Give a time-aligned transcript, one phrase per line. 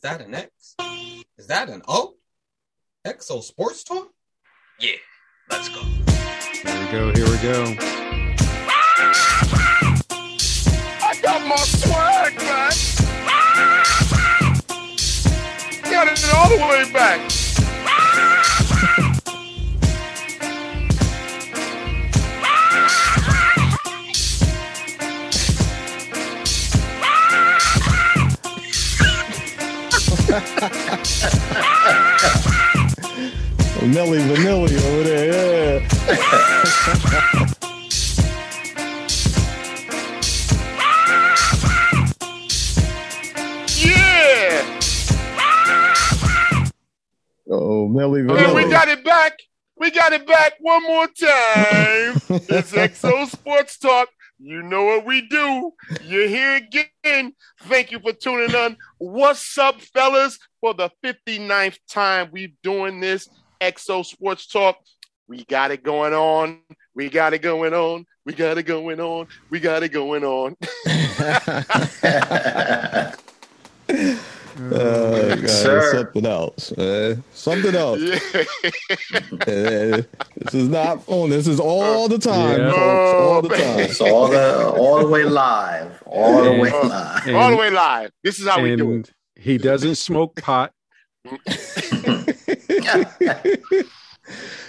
[0.00, 0.76] Is that an X?
[1.36, 2.14] Is that an O?
[3.06, 4.08] XO Sports Talk?
[4.78, 4.92] Yeah,
[5.50, 5.82] let's go.
[5.82, 7.12] Here we go.
[7.12, 7.76] Here we go.
[11.02, 12.72] I got my swag back.
[15.84, 17.49] Got it all the way back.
[33.90, 35.80] Milli Vanilli over there.
[35.82, 35.86] Yeah.
[43.76, 44.62] Yeah.
[47.50, 49.32] Oh, Milli And we got it back.
[49.76, 51.16] We got it back one more time.
[52.28, 54.08] it's XO Sports Talk.
[54.42, 55.72] You know what we do.
[56.02, 57.34] You're here again.
[57.64, 58.76] Thank you for tuning in.
[58.96, 60.38] What's up, fellas?
[60.62, 63.28] For the 59th time we're doing this
[63.60, 64.78] XO Sports Talk.
[65.28, 66.60] We got it going on.
[66.94, 68.06] We got it going on.
[68.24, 69.28] We got it going on.
[69.50, 70.56] We got it going on.
[74.72, 75.92] Oh, God, Sir.
[75.94, 76.72] something else.
[76.72, 78.00] uh, something else.
[78.00, 78.18] Yeah.
[79.32, 80.02] Uh,
[80.36, 81.30] this is not phone.
[81.30, 82.70] This is all the time, Yeah.
[82.72, 83.14] folks.
[83.14, 83.78] All the Oh, time.
[83.80, 86.02] It's all the all the way live.
[86.06, 86.86] All the way Oh.
[86.86, 87.26] live.
[87.26, 88.10] And, All the way live.
[88.22, 89.10] This is how we do it.
[89.36, 90.72] he doesn't smoke pot.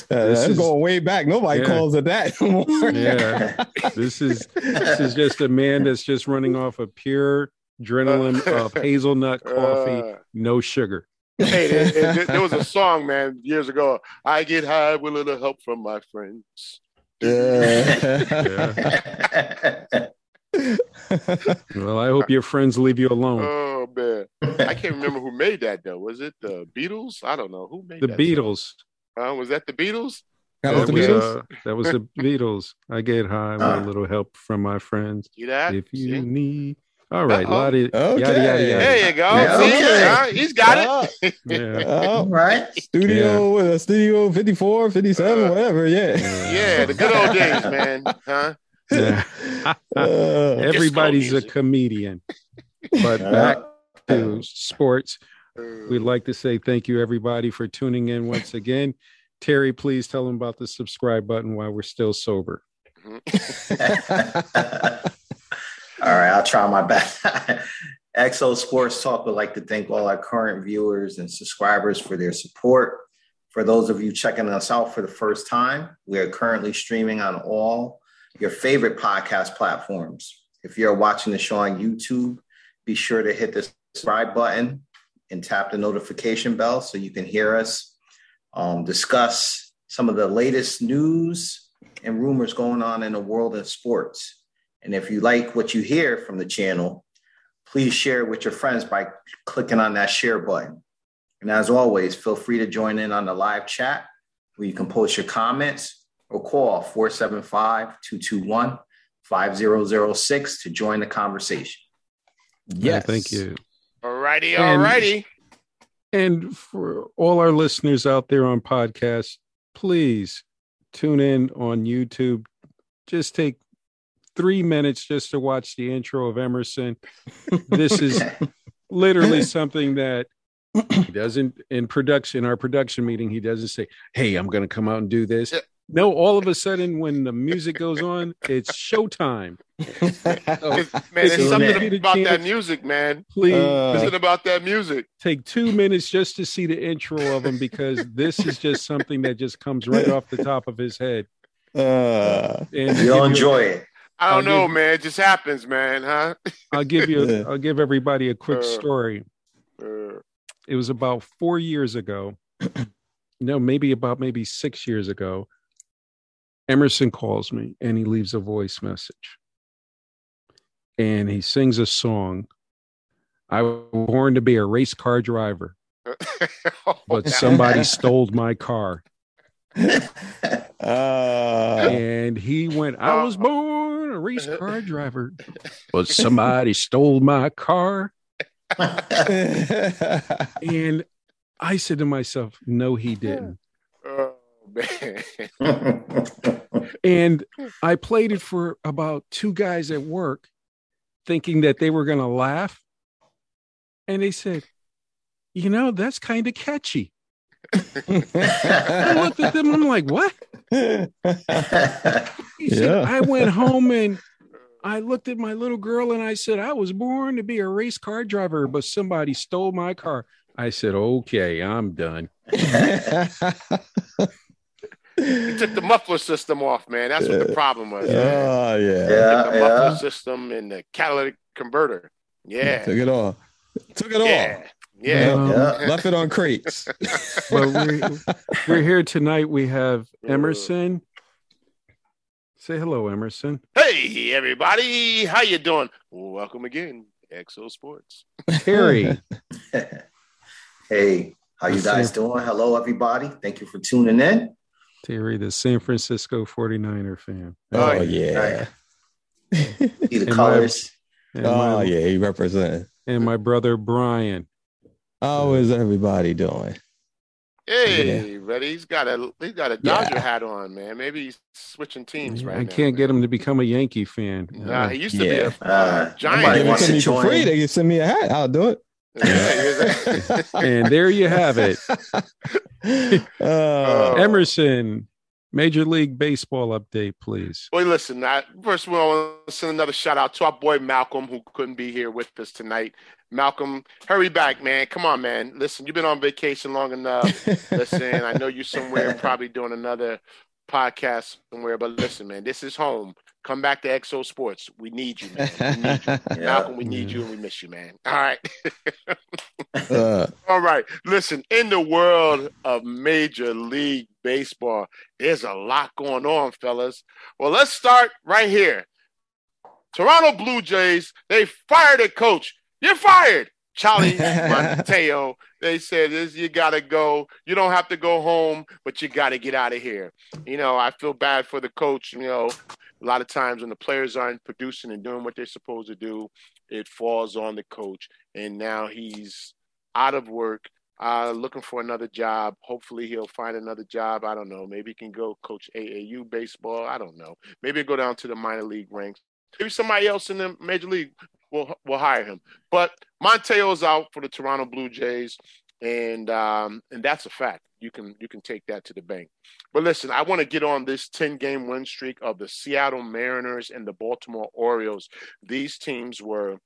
[0.10, 1.26] Uh, that's is- going way back.
[1.28, 1.68] Nobody Yeah.
[1.68, 2.66] calls it that anymore.
[2.92, 3.64] Yeah.
[3.96, 7.50] This is this is just a man that's just running off of pure
[7.82, 11.08] adrenaline of hazelnut coffee, Uh, no sugar.
[11.38, 14.00] hey, there, there- there was a song, man, years ago.
[14.24, 16.82] I get high with a little help from my friends.
[17.22, 18.08] Yeah.
[21.76, 23.42] Well, I hope your friends leave you alone.
[23.44, 24.26] Oh man,
[24.60, 25.98] I can't remember who made that though.
[25.98, 27.24] Was it the Beatles?
[27.24, 28.74] I don't know who made The that Beatles.
[29.20, 30.22] Uh, was that the Beatles?
[30.64, 31.38] That was the was, Beatles?
[31.38, 32.74] uh, that was the Beatles.
[32.90, 35.28] I get high with a little help from my friends.
[35.36, 35.74] See that?
[35.74, 36.22] If you See?
[36.22, 36.78] need,
[37.12, 37.52] all right, Uh-oh.
[37.54, 38.20] Lottie, Okay.
[38.22, 38.84] yada yada yada.
[38.84, 39.30] There you go.
[39.36, 40.08] Yeah, See, okay.
[40.08, 40.26] Huh?
[40.28, 40.88] he's got it.
[40.88, 41.08] Ah,
[41.46, 41.84] Yeah.
[41.88, 42.68] ah, All right.
[42.78, 45.88] studio, uh, studio 54, 57, Uh, whatever.
[45.88, 46.18] Yeah.
[46.52, 48.04] Yeah, the good old days, man.
[48.26, 48.54] Huh?
[48.92, 49.24] Yeah.
[49.96, 52.22] Uh, Everybody's a comedian.
[53.04, 53.58] But back
[54.08, 55.20] to sports,
[55.90, 58.96] we'd like to say thank you, everybody, for tuning in once again.
[59.40, 62.64] Terry, please tell them about the subscribe button while we're still sober.
[66.02, 67.24] All right, I'll try my best.
[68.18, 72.34] XO Sports Talk would like to thank all our current viewers and subscribers for their
[72.34, 72.98] support.
[73.50, 77.22] For those of you checking us out for the first time, we are currently streaming
[77.22, 78.00] on all
[78.40, 80.44] your favorite podcast platforms.
[80.64, 82.40] If you're watching the show on YouTube,
[82.86, 84.82] be sure to hit the subscribe button
[85.30, 87.96] and tap the notification bell so you can hear us
[88.54, 91.70] um, discuss some of the latest news
[92.04, 94.41] and rumors going on in the world of sports.
[94.84, 97.06] And if you like what you hear from the channel,
[97.68, 99.08] please share it with your friends by
[99.46, 100.84] clicking on that share button.
[101.42, 104.06] And as always, feel free to join in on the live chat
[104.56, 108.80] where you can post your comments or call 475 221
[109.24, 111.82] 5006 to join the conversation.
[112.68, 113.06] Yeah, yes.
[113.06, 113.56] thank you.
[114.04, 115.26] Alrighty, And- alrighty.
[116.14, 119.38] And for all our listeners out there on podcasts,
[119.74, 120.44] please
[120.92, 122.46] tune in on YouTube.
[123.08, 123.56] Just take
[124.36, 126.98] three minutes just to watch the intro of Emerson.
[127.70, 128.22] This is
[128.90, 130.28] literally something that
[130.92, 134.88] he doesn't in production, our production meeting, he doesn't say, Hey, I'm going to come
[134.88, 135.54] out and do this.
[135.94, 139.58] No, all of a sudden, when the music goes on, it's showtime.
[139.82, 139.90] So
[140.26, 140.92] man, this
[141.36, 143.26] there's something maybe the about that music, man.
[143.30, 145.08] please Uh, Something about that music.
[145.20, 149.22] take two minutes just to see the intro of him because this is just something
[149.24, 151.28] that just comes right off the top of his head.
[151.76, 153.86] Uh, And You'll give you- enjoy it.
[154.22, 154.94] I don't I'll know, give- man.
[154.94, 156.04] It just happens, man.
[156.04, 156.36] Huh?
[156.72, 157.26] I'll give you.
[157.26, 157.44] Yeah.
[157.48, 159.26] I'll give everybody a quick Uh, story.
[159.82, 160.20] Uh,
[160.68, 162.38] It was about four years ago.
[163.42, 165.48] no, maybe about maybe six years ago.
[166.70, 169.38] Emerson calls me and he leaves a voice message,
[170.98, 172.48] and he sings a song.
[173.50, 175.76] I was born to be a race car driver,
[177.08, 179.04] but somebody stole my car.
[180.80, 185.34] uh, and he went, I was born a race car driver,
[185.94, 188.14] but somebody stole my car.
[188.78, 191.06] And
[191.60, 193.60] I said to myself, no, he didn't.
[194.06, 194.34] oh
[194.74, 195.24] man.
[197.04, 197.44] And
[197.82, 200.48] I played it for about two guys at work,
[201.26, 202.82] thinking that they were going to laugh.
[204.08, 204.64] And they said,
[205.54, 207.12] you know, that's kind of catchy.
[207.74, 209.74] I looked at them.
[209.74, 210.34] I'm like, what?
[212.60, 214.20] He said, I went home and
[214.84, 217.68] I looked at my little girl and I said, I was born to be a
[217.68, 220.26] race car driver, but somebody stole my car.
[220.58, 222.30] I said, okay, I'm done.
[225.18, 227.10] He took the muffler system off, man.
[227.10, 228.10] That's what the problem was.
[228.10, 228.18] man.
[228.18, 229.10] Oh yeah.
[229.10, 229.96] Yeah, the muffler yeah.
[229.96, 232.10] system and the catalytic converter.
[232.46, 232.84] Yeah.
[232.84, 233.36] Took it off.
[233.96, 234.64] Took it Yeah.
[235.02, 235.32] Yeah.
[235.34, 235.88] Um, Yeah.
[235.88, 236.88] Left it on crates.
[237.50, 238.10] But we're,
[238.68, 239.50] we're here tonight.
[239.50, 241.02] We have Emerson.
[242.58, 243.60] Say hello, Emerson.
[243.76, 245.26] Hey everybody.
[245.26, 245.90] How you doing?
[246.12, 247.08] Welcome again.
[247.34, 248.26] XO Sports.
[248.60, 249.20] Terry.
[250.90, 252.44] hey, how you guys doing?
[252.44, 253.30] Hello, everybody.
[253.42, 254.56] Thank you for tuning in.
[255.06, 257.56] Terry, the San Francisco 49er fan.
[257.74, 258.66] Oh Oh, yeah.
[259.54, 259.64] See
[260.10, 260.92] the And colors.
[261.34, 262.06] And, Oh my, yeah.
[262.08, 262.90] He represents.
[263.08, 264.48] and my brother Brian.
[265.22, 266.76] How is everybody doing?
[267.68, 268.72] Hey, ready?
[268.72, 270.20] He's got a he's got a Dodger Yeah.
[270.20, 270.98] hat on, man.
[270.98, 272.70] Maybe he's switching teams right I now.
[272.72, 274.50] can't get him to become a Yankee fan.
[274.52, 275.32] Nah, he used to Yeah.
[275.32, 276.42] be a uh, Uh, giant.
[276.42, 277.44] nobody Give it wants to to me for free.
[277.44, 278.32] They can send me a hat.
[278.32, 278.80] I'll do it.
[279.14, 281.78] Yeah, he was a- and there you have it.
[283.40, 284.16] Oh.
[284.16, 285.08] Emerson,
[285.54, 287.70] Major League Baseball update, please.
[287.72, 290.52] Boy, listen, I, first of all, I want to send another shout out to our
[290.52, 292.96] boy Malcolm, who couldn't be here with us tonight.
[293.32, 294.86] Malcolm, hurry back, man.
[294.88, 295.54] Come on, man.
[295.56, 297.48] Listen, you've been on vacation long enough.
[297.72, 300.20] Listen, I know you're somewhere probably doing another
[300.72, 303.14] podcast somewhere, but listen, man, this is home.
[303.44, 304.70] Come back to XO Sports.
[304.78, 305.50] We need you, man.
[305.60, 306.20] We need you.
[306.38, 306.46] Yeah.
[306.46, 307.94] Malcolm, we need you and we miss you, man.
[308.06, 308.40] All right.
[309.90, 310.86] Uh, All right.
[311.06, 314.88] Listen, in the world of Major League Baseball,
[315.20, 317.04] there's a lot going on, fellas.
[317.40, 318.86] Well, let's start right here.
[319.96, 322.54] Toronto Blue Jays, they fired a coach.
[322.82, 323.52] You're fired.
[323.74, 325.36] Charlie Montoyo.
[325.62, 327.28] They said this, you gotta go.
[327.46, 330.12] You don't have to go home, but you gotta get out of here.
[330.46, 332.14] You know, I feel bad for the coach.
[332.14, 335.46] You know, a lot of times when the players aren't producing and doing what they're
[335.46, 336.28] supposed to do,
[336.70, 338.10] it falls on the coach.
[338.36, 339.54] And now he's
[339.96, 340.66] out of work,
[341.02, 342.56] uh, looking for another job.
[342.62, 344.26] Hopefully, he'll find another job.
[344.26, 344.68] I don't know.
[344.68, 346.86] Maybe he can go coach AAU baseball.
[346.86, 347.36] I don't know.
[347.62, 349.22] Maybe go down to the minor league ranks.
[349.60, 351.12] Maybe somebody else in the major league
[351.52, 352.42] will we'll hire him.
[352.70, 355.38] But Montoyo's out for the Toronto Blue Jays,
[355.82, 357.62] and um, and that's a fact.
[357.80, 359.30] You can you can take that to the bank.
[359.74, 363.02] But listen, I want to get on this 10 game win streak of the Seattle
[363.02, 365.10] Mariners and the Baltimore Orioles.
[365.42, 366.58] These teams were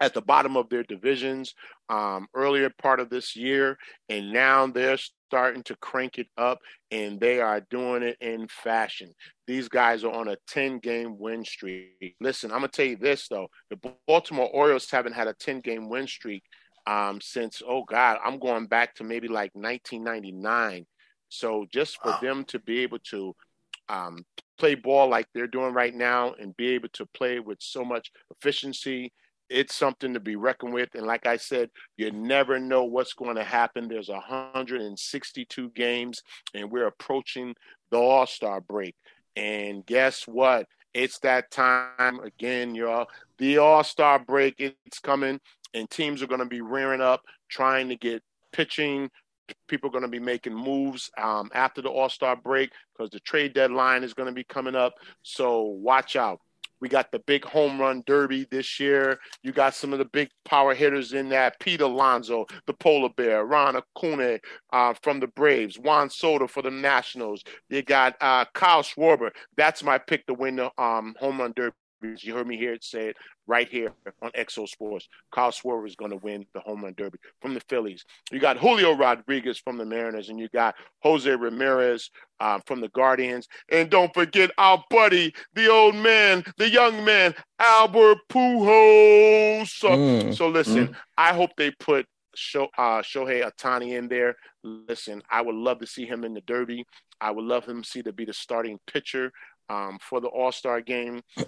[0.00, 1.54] at the bottom of their divisions
[1.88, 3.78] um, earlier part of this year,
[4.08, 4.98] and now they're
[5.28, 6.58] starting to crank it up,
[6.90, 9.12] and they are doing it in fashion.
[9.46, 12.16] These guys are on a 10 game win streak.
[12.20, 13.48] Listen, I'm going to tell you this, though.
[13.70, 16.42] The Baltimore Orioles haven't had a 10 game win streak
[16.86, 20.86] um, since, oh God, I'm going back to maybe like 1999.
[21.28, 23.34] So just for them to be able to
[23.88, 24.24] um,
[24.58, 28.10] play ball like they're doing right now and be able to play with so much
[28.30, 29.12] efficiency,
[29.48, 30.94] it's something to be reckoned with.
[30.94, 33.88] And like I said, you never know what's going to happen.
[33.88, 36.22] There's 162 games,
[36.54, 37.54] and we're approaching
[37.90, 38.94] the All Star break.
[39.36, 40.66] And guess what?
[40.94, 43.06] It's that time again, y'all.
[43.38, 45.40] The All Star break, it's coming,
[45.74, 48.22] and teams are going to be rearing up, trying to get
[48.52, 49.10] pitching.
[49.68, 53.20] People are going to be making moves um, after the All Star break because the
[53.20, 54.94] trade deadline is going to be coming up.
[55.22, 56.40] So watch out.
[56.80, 59.18] We got the big home run derby this year.
[59.42, 61.58] You got some of the big power hitters in that.
[61.60, 64.38] Pete Alonso, the polar bear, Ron Acuna
[64.72, 67.42] uh, from the Braves, Juan Soto for the Nationals.
[67.68, 69.30] You got uh, Kyle Schwarber.
[69.56, 71.74] That's my pick to win the um, home run derby.
[72.02, 75.08] You heard me here say it right here on XO Sports.
[75.32, 78.04] Kyle Schwarber is going to win the home run derby from the Phillies.
[78.30, 82.10] You got Julio Rodriguez from the Mariners, and you got Jose Ramirez
[82.40, 83.48] uh, from the Guardians.
[83.70, 89.68] And don't forget our buddy, the old man, the young man, Albert Pujols.
[89.68, 90.34] So, Mm.
[90.36, 94.36] so listen, I hope they put Sho, uh, Shohei Ohtani in there.
[94.62, 96.84] Listen, I would love to see him in the Derby.
[97.20, 99.32] I would love him to see to be the starting pitcher
[99.70, 101.22] um, for the All Star game.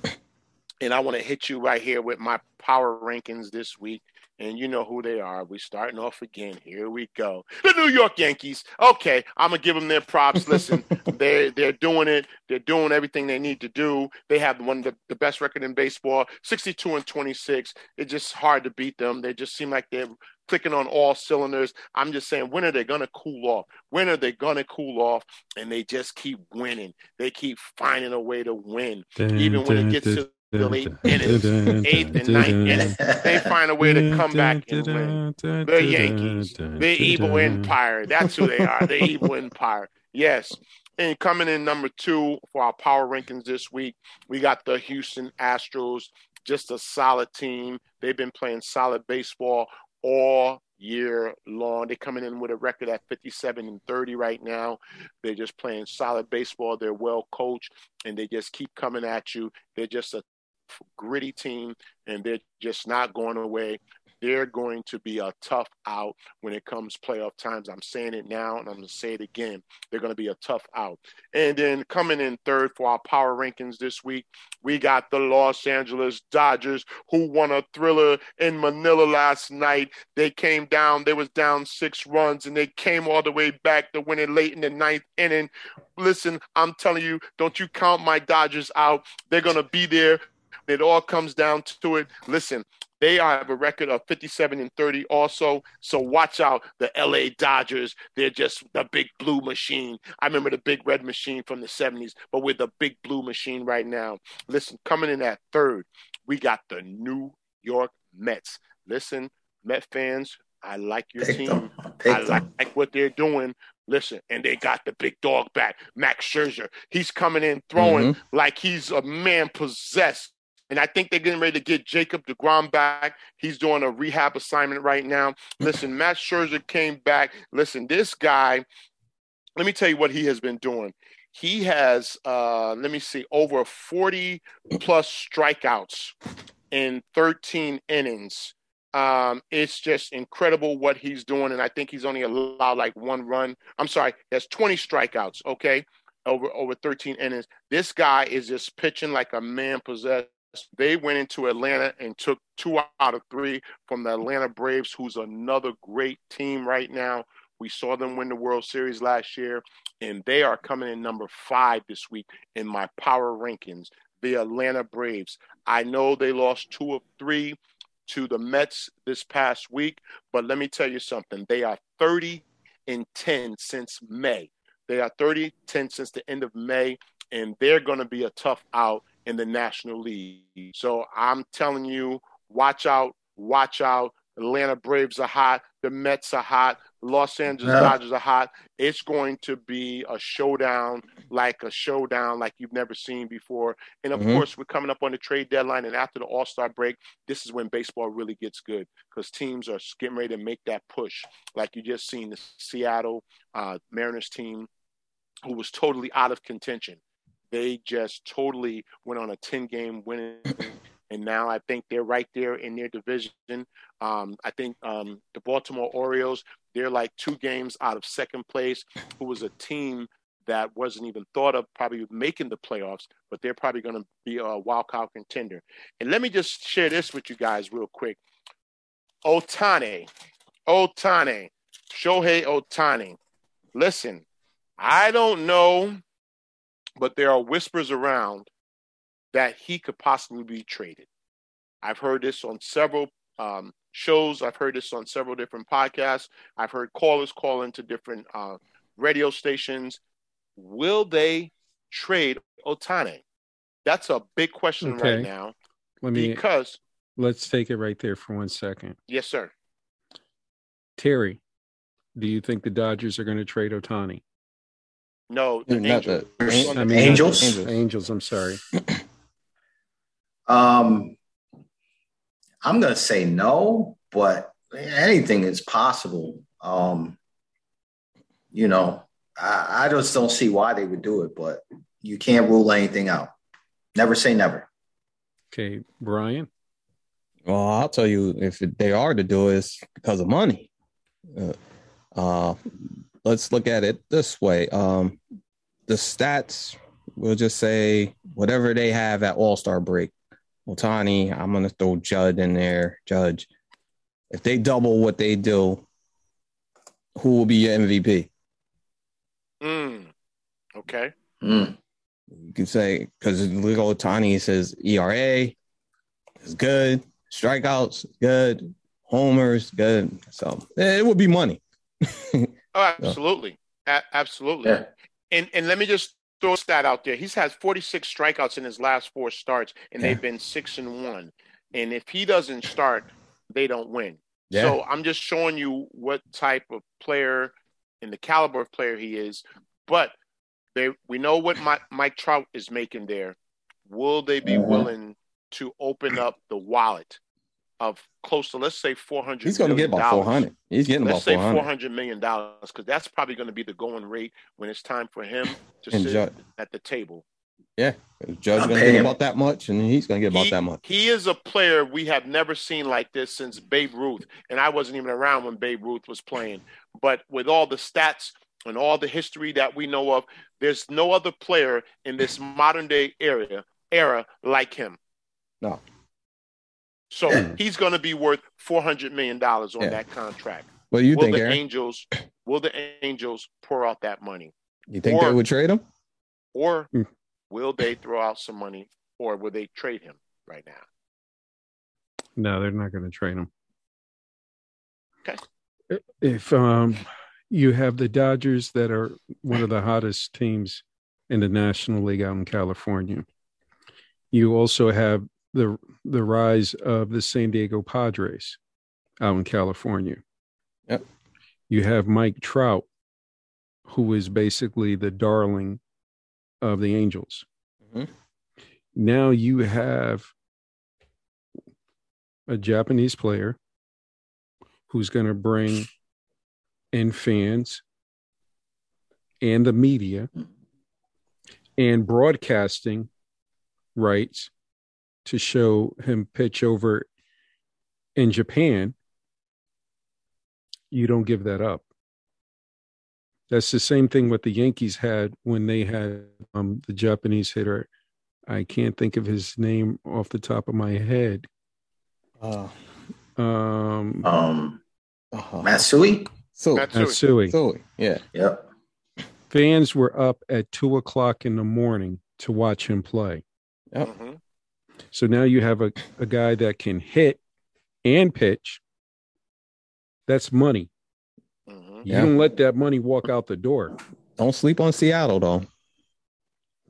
[0.81, 4.03] And I want to hit you right here with my power rankings this week.
[4.41, 5.45] And you know who they are.
[5.45, 6.57] We're starting off again.
[6.63, 7.45] Here we go.
[7.65, 8.63] The New York Yankees.
[8.81, 10.47] Okay, I'm gonna give them their props.
[10.47, 12.29] Listen, they're they're doing it.
[12.49, 14.09] They're doing everything they need to do.
[14.29, 17.75] They have one of the, the best record in baseball, 62 and 26.
[17.97, 19.23] It's just hard to beat them.
[19.23, 20.07] They just seem like they're
[20.47, 21.75] clicking on all cylinders.
[21.95, 23.67] I'm just saying, when are they gonna cool off?
[23.91, 25.25] When are they gonna cool off?
[25.57, 26.95] And they just keep winning.
[27.19, 32.29] They keep finding a way to win even when it gets to innings, eighth and
[32.29, 32.97] ninth inning.
[33.25, 35.35] They find a way to come back and win.
[35.43, 38.07] The Yankees, the evil empire.
[38.07, 38.87] That's who they are.
[38.87, 39.89] The evil empire.
[40.13, 40.53] Yes.
[40.99, 43.95] And coming in number two for our power rankings this week,
[44.29, 46.05] we got the Houston Astros.
[46.45, 47.79] Just a solid team.
[48.01, 49.67] They've been playing solid baseball
[50.03, 51.87] all year long.
[51.87, 54.79] They're coming in with a record at 57 and 30 right now.
[55.23, 56.77] They're just playing solid baseball.
[56.77, 57.73] They're well coached
[58.05, 59.53] and they just keep coming at you.
[59.77, 60.23] They're just a
[60.97, 61.75] gritty team
[62.07, 63.79] and they're just not going away.
[64.21, 67.69] They're going to be a tough out when it comes playoff times.
[67.69, 69.63] I'm saying it now and I'm going to say it again.
[69.91, 70.99] They're going to be a tough out.
[71.35, 74.27] And then coming in third for our power rankings this week,
[74.61, 79.91] we got the Los Angeles Dodgers who won a thriller in Manila last night.
[80.17, 83.93] They came down, they was down 6 runs and they came all the way back
[83.93, 85.49] to win it late in the ninth inning.
[85.97, 89.05] Listen, I'm telling you, don't you count my Dodgers out.
[89.31, 90.19] They're going to be there
[90.69, 92.09] it all comes down to it.
[92.27, 92.65] Listen,
[93.01, 95.63] they have a record of 57 and 30 also.
[95.81, 96.63] So watch out.
[96.79, 99.99] The LA Dodgers, they're just the big blue machine.
[100.21, 103.65] I remember the big red machine from the 70s, but we're the big blue machine
[103.65, 104.19] right now.
[104.49, 105.85] Listen, coming in at third,
[106.27, 107.33] we got the New
[107.63, 108.59] York Mets.
[108.87, 109.31] Listen,
[109.65, 111.71] Met fans, I like your Pick team.
[112.05, 113.55] I like, like what they're doing.
[113.87, 116.69] Listen, and they got the big dog back, Max Scherzer.
[116.91, 120.33] He's coming in throwing like he's a man possessed.
[120.71, 123.17] And I think they're getting ready to get Jacob DeGrom back.
[123.39, 125.35] He's doing a rehab assignment right now.
[125.61, 127.33] Listen, Max Scherzer came back.
[127.53, 128.65] Listen, this guy,
[129.57, 130.93] let me tell you what he has been doing.
[131.33, 134.43] He has, uh, let me see, over 40
[134.81, 136.13] plus strikeouts
[136.71, 138.55] in 13 innings.
[138.95, 141.53] Um, it's just incredible what he's doing.
[141.53, 143.55] And I think he's only allowed like one run.
[143.79, 145.85] I'm sorry, has 20 strikeouts, okay,
[146.27, 147.47] over, over 13 innings.
[147.71, 150.29] This guy is just pitching like a man possessed.
[150.77, 155.17] They went into Atlanta and took two out of three from the Atlanta Braves, who's
[155.17, 157.25] another great team right now.
[157.61, 159.63] We saw them win the World Series last year,
[160.01, 163.89] and they are coming in number five this week in my power rankings.
[164.23, 165.39] The Atlanta Braves.
[165.67, 167.55] I know they lost two of three
[168.09, 169.99] to the Mets this past week,
[170.33, 171.45] but let me tell you something.
[171.49, 172.43] They are 30
[172.87, 174.51] and 10 since May.
[174.89, 176.99] They are 30 10 since the end of May,
[177.31, 180.73] and they're going to be a tough out in the National League.
[180.75, 182.19] So I'm telling you,
[182.49, 184.13] watch out, watch out.
[184.39, 185.63] Atlanta Braves are hot.
[185.83, 186.79] The Mets are hot.
[187.03, 187.81] Los Angeles Yeah.
[187.81, 188.51] Dodgers are hot.
[188.79, 193.77] It's going to be a showdown, like a showdown, like you've never seen before.
[194.03, 194.33] And of Mhm.
[194.35, 197.45] course, we're coming up on the trade deadline, and after the All Star break, this
[197.45, 201.23] is when baseball really gets good because teams are getting ready to make that push,
[201.55, 204.69] like you just seen the Seattle uh, Mariners team,
[205.45, 207.01] who was totally out of contention.
[207.51, 210.37] They just totally went on a 10 game winning.
[211.11, 213.33] And now I think they're right there in their division.
[214.03, 218.85] Um, I think um, the Baltimore Orioles, they're like two games out of second place,
[219.19, 220.07] who was a team
[220.47, 224.39] that wasn't even thought of probably making the playoffs, but they're probably going to be
[224.39, 225.63] a wild card contender.
[226.01, 228.19] And let me just share this with you guys real quick.
[229.25, 230.09] Otane,
[230.67, 231.49] Otane,
[231.93, 233.17] Shohei Otani.
[233.75, 234.25] Listen,
[234.79, 235.99] I don't know,
[236.99, 238.49] but there are whispers around
[239.33, 241.07] that he could possibly be traded.
[241.83, 244.43] I've heard this on several um, shows.
[244.43, 246.29] I've heard this on several different podcasts.
[246.57, 248.57] I've heard callers call into different uh,
[248.97, 250.01] radio stations.
[250.57, 251.53] Will they
[251.91, 253.21] trade Otani?
[253.85, 255.15] That's a big question Okay.
[255.17, 255.55] right now
[256.03, 256.79] Let me because,
[257.17, 258.97] let's take it right there for one second.
[259.07, 259.51] yes, sir.
[260.97, 261.41] Terry,
[262.19, 264.23] do you think the Dodgers are going to trade Otani?
[265.31, 266.25] No, the Not Angels.
[266.39, 267.59] the- I the mean, Angels?
[267.67, 268.09] Angels.
[268.11, 268.59] I'm sorry.
[270.47, 271.17] Um,
[272.63, 276.43] I'm gonna say no, but anything is possible.
[276.63, 277.19] Um,
[278.51, 279.03] you know,
[279.39, 281.61] I, I just don't see why they would do it, but
[282.01, 283.29] you can't rule anything out.
[283.95, 284.69] Never say never.
[285.53, 286.49] Okay, Brian.
[287.45, 290.71] Well, I'll tell you, if they are to do it, it's because of money.
[291.37, 291.53] Uh,
[292.17, 292.55] uh,
[293.29, 294.69] let's look at it this way.
[294.69, 295.19] Um,
[295.87, 296.77] the stats,
[297.17, 300.11] we'll just say whatever they have at All Star break.
[300.69, 302.99] Otani, I'm going to throw Judd in there.
[303.07, 303.49] Judge.
[304.31, 305.87] If they double what they do,
[307.19, 308.29] who will be your MVP?
[309.63, 310.07] Mm.
[310.77, 311.13] Okay.
[311.43, 311.79] Mm.
[312.31, 315.51] You can say, because look at Otani says ERA
[316.45, 320.19] is good, strikeouts good, homers good.
[320.31, 321.63] So it would be money.
[322.79, 323.59] Oh, absolutely.
[323.87, 324.71] A- absolutely.
[324.71, 324.85] Yeah.
[325.33, 327.17] And and let me just throw stat out there.
[327.17, 330.09] He's had 46 strikeouts in his last four starts, and Yeah.
[330.09, 331.33] they've been six and one.
[331.75, 333.05] And if he doesn't start,
[333.53, 334.19] they don't win.
[334.51, 334.63] Yeah.
[334.63, 337.53] So I'm just showing you what type of player
[338.01, 339.43] and the caliber of player he is.
[339.87, 340.13] But
[340.75, 343.37] they we know what Mike, Mike Trout is making there.
[343.89, 344.67] Will they be Mhm.
[344.67, 345.17] willing
[345.53, 347.19] to open up the wallet
[347.81, 350.55] of close to let's say 400 He's going to get about 400.
[350.69, 351.55] He's getting Let's about say 400.
[351.55, 354.83] four hundred million dollars, because that's probably going to be the going rate when it's
[354.83, 355.47] time for him
[355.83, 357.25] to sit Ju- at the table.
[357.77, 357.93] Yeah.
[358.41, 360.47] Judge I'm going to paying get about that much, and he's going to get about
[360.47, 360.81] he, that much.
[360.83, 364.71] he is a player we have never seen like this since Babe Ruth, and I
[364.71, 366.61] wasn't even around when Babe Ruth was playing.
[367.01, 368.33] But with all the stats
[368.67, 370.25] and all the history that we know of,
[370.61, 374.99] there's no other player in this modern day area era like him.
[375.63, 375.79] No.
[377.11, 377.55] So Yeah.
[377.57, 379.91] he's going to be worth four hundred million dollars on Yeah.
[379.91, 380.69] that contract.
[380.91, 381.53] What do you will think, the Aaron?
[381.55, 382.07] Angels?
[382.47, 384.53] Will the Angels pour out that money?
[384.89, 385.81] You think they would trade him?
[386.55, 387.03] Or Hmm.
[387.51, 388.89] will they throw out some money
[389.19, 390.83] or will they trade him right now?
[392.37, 393.51] No, they're not going to trade him.
[395.27, 395.39] Okay.
[396.21, 396.97] If um,
[397.51, 399.11] you have the Dodgers that are
[399.43, 400.83] one of the hottest teams
[401.29, 403.25] in the National League out in California,
[404.31, 408.59] you also have the the rise of the San Diego Padres
[409.21, 410.17] out in California.
[410.89, 411.05] Yep.
[411.69, 412.85] You have Mike Trout,
[413.85, 415.81] who is basically the darling
[416.63, 417.45] of the Angels.
[417.95, 418.09] Mhm.
[418.95, 420.33] Now you have
[422.47, 423.59] a Japanese player
[424.89, 425.85] who's going to bring
[426.93, 427.83] in fans
[429.43, 430.31] and the media
[431.77, 433.11] and broadcasting
[433.95, 434.51] rights
[435.29, 437.07] to show him pitch over
[438.17, 438.95] in Japan.
[440.91, 441.83] You don't give that up.
[443.51, 447.89] That's the same thing what the Yankees had when they had um, the Japanese hitter.
[448.47, 451.47] I can't think of his name off the top of my head.
[452.41, 452.69] Uh,
[453.37, 454.81] Um, Um,
[455.33, 456.27] uh, Matsui.
[456.53, 457.03] so, Matsui.
[457.05, 457.51] Matsui.
[457.51, 458.19] so, yeah.
[458.33, 458.71] Yep.
[459.51, 463.45] Fans were up at two o'clock in the morning to watch him play.
[463.95, 464.09] Yep.
[464.09, 464.41] Mhm.
[465.11, 467.41] So now you have a, a guy that can hit
[468.05, 468.81] and pitch.
[470.27, 470.91] That's money.
[471.69, 472.05] Mhm.
[472.07, 472.21] You Yeah.
[472.23, 473.97] don't let that money walk out the door.
[474.37, 475.63] Don't sleep on Seattle, though.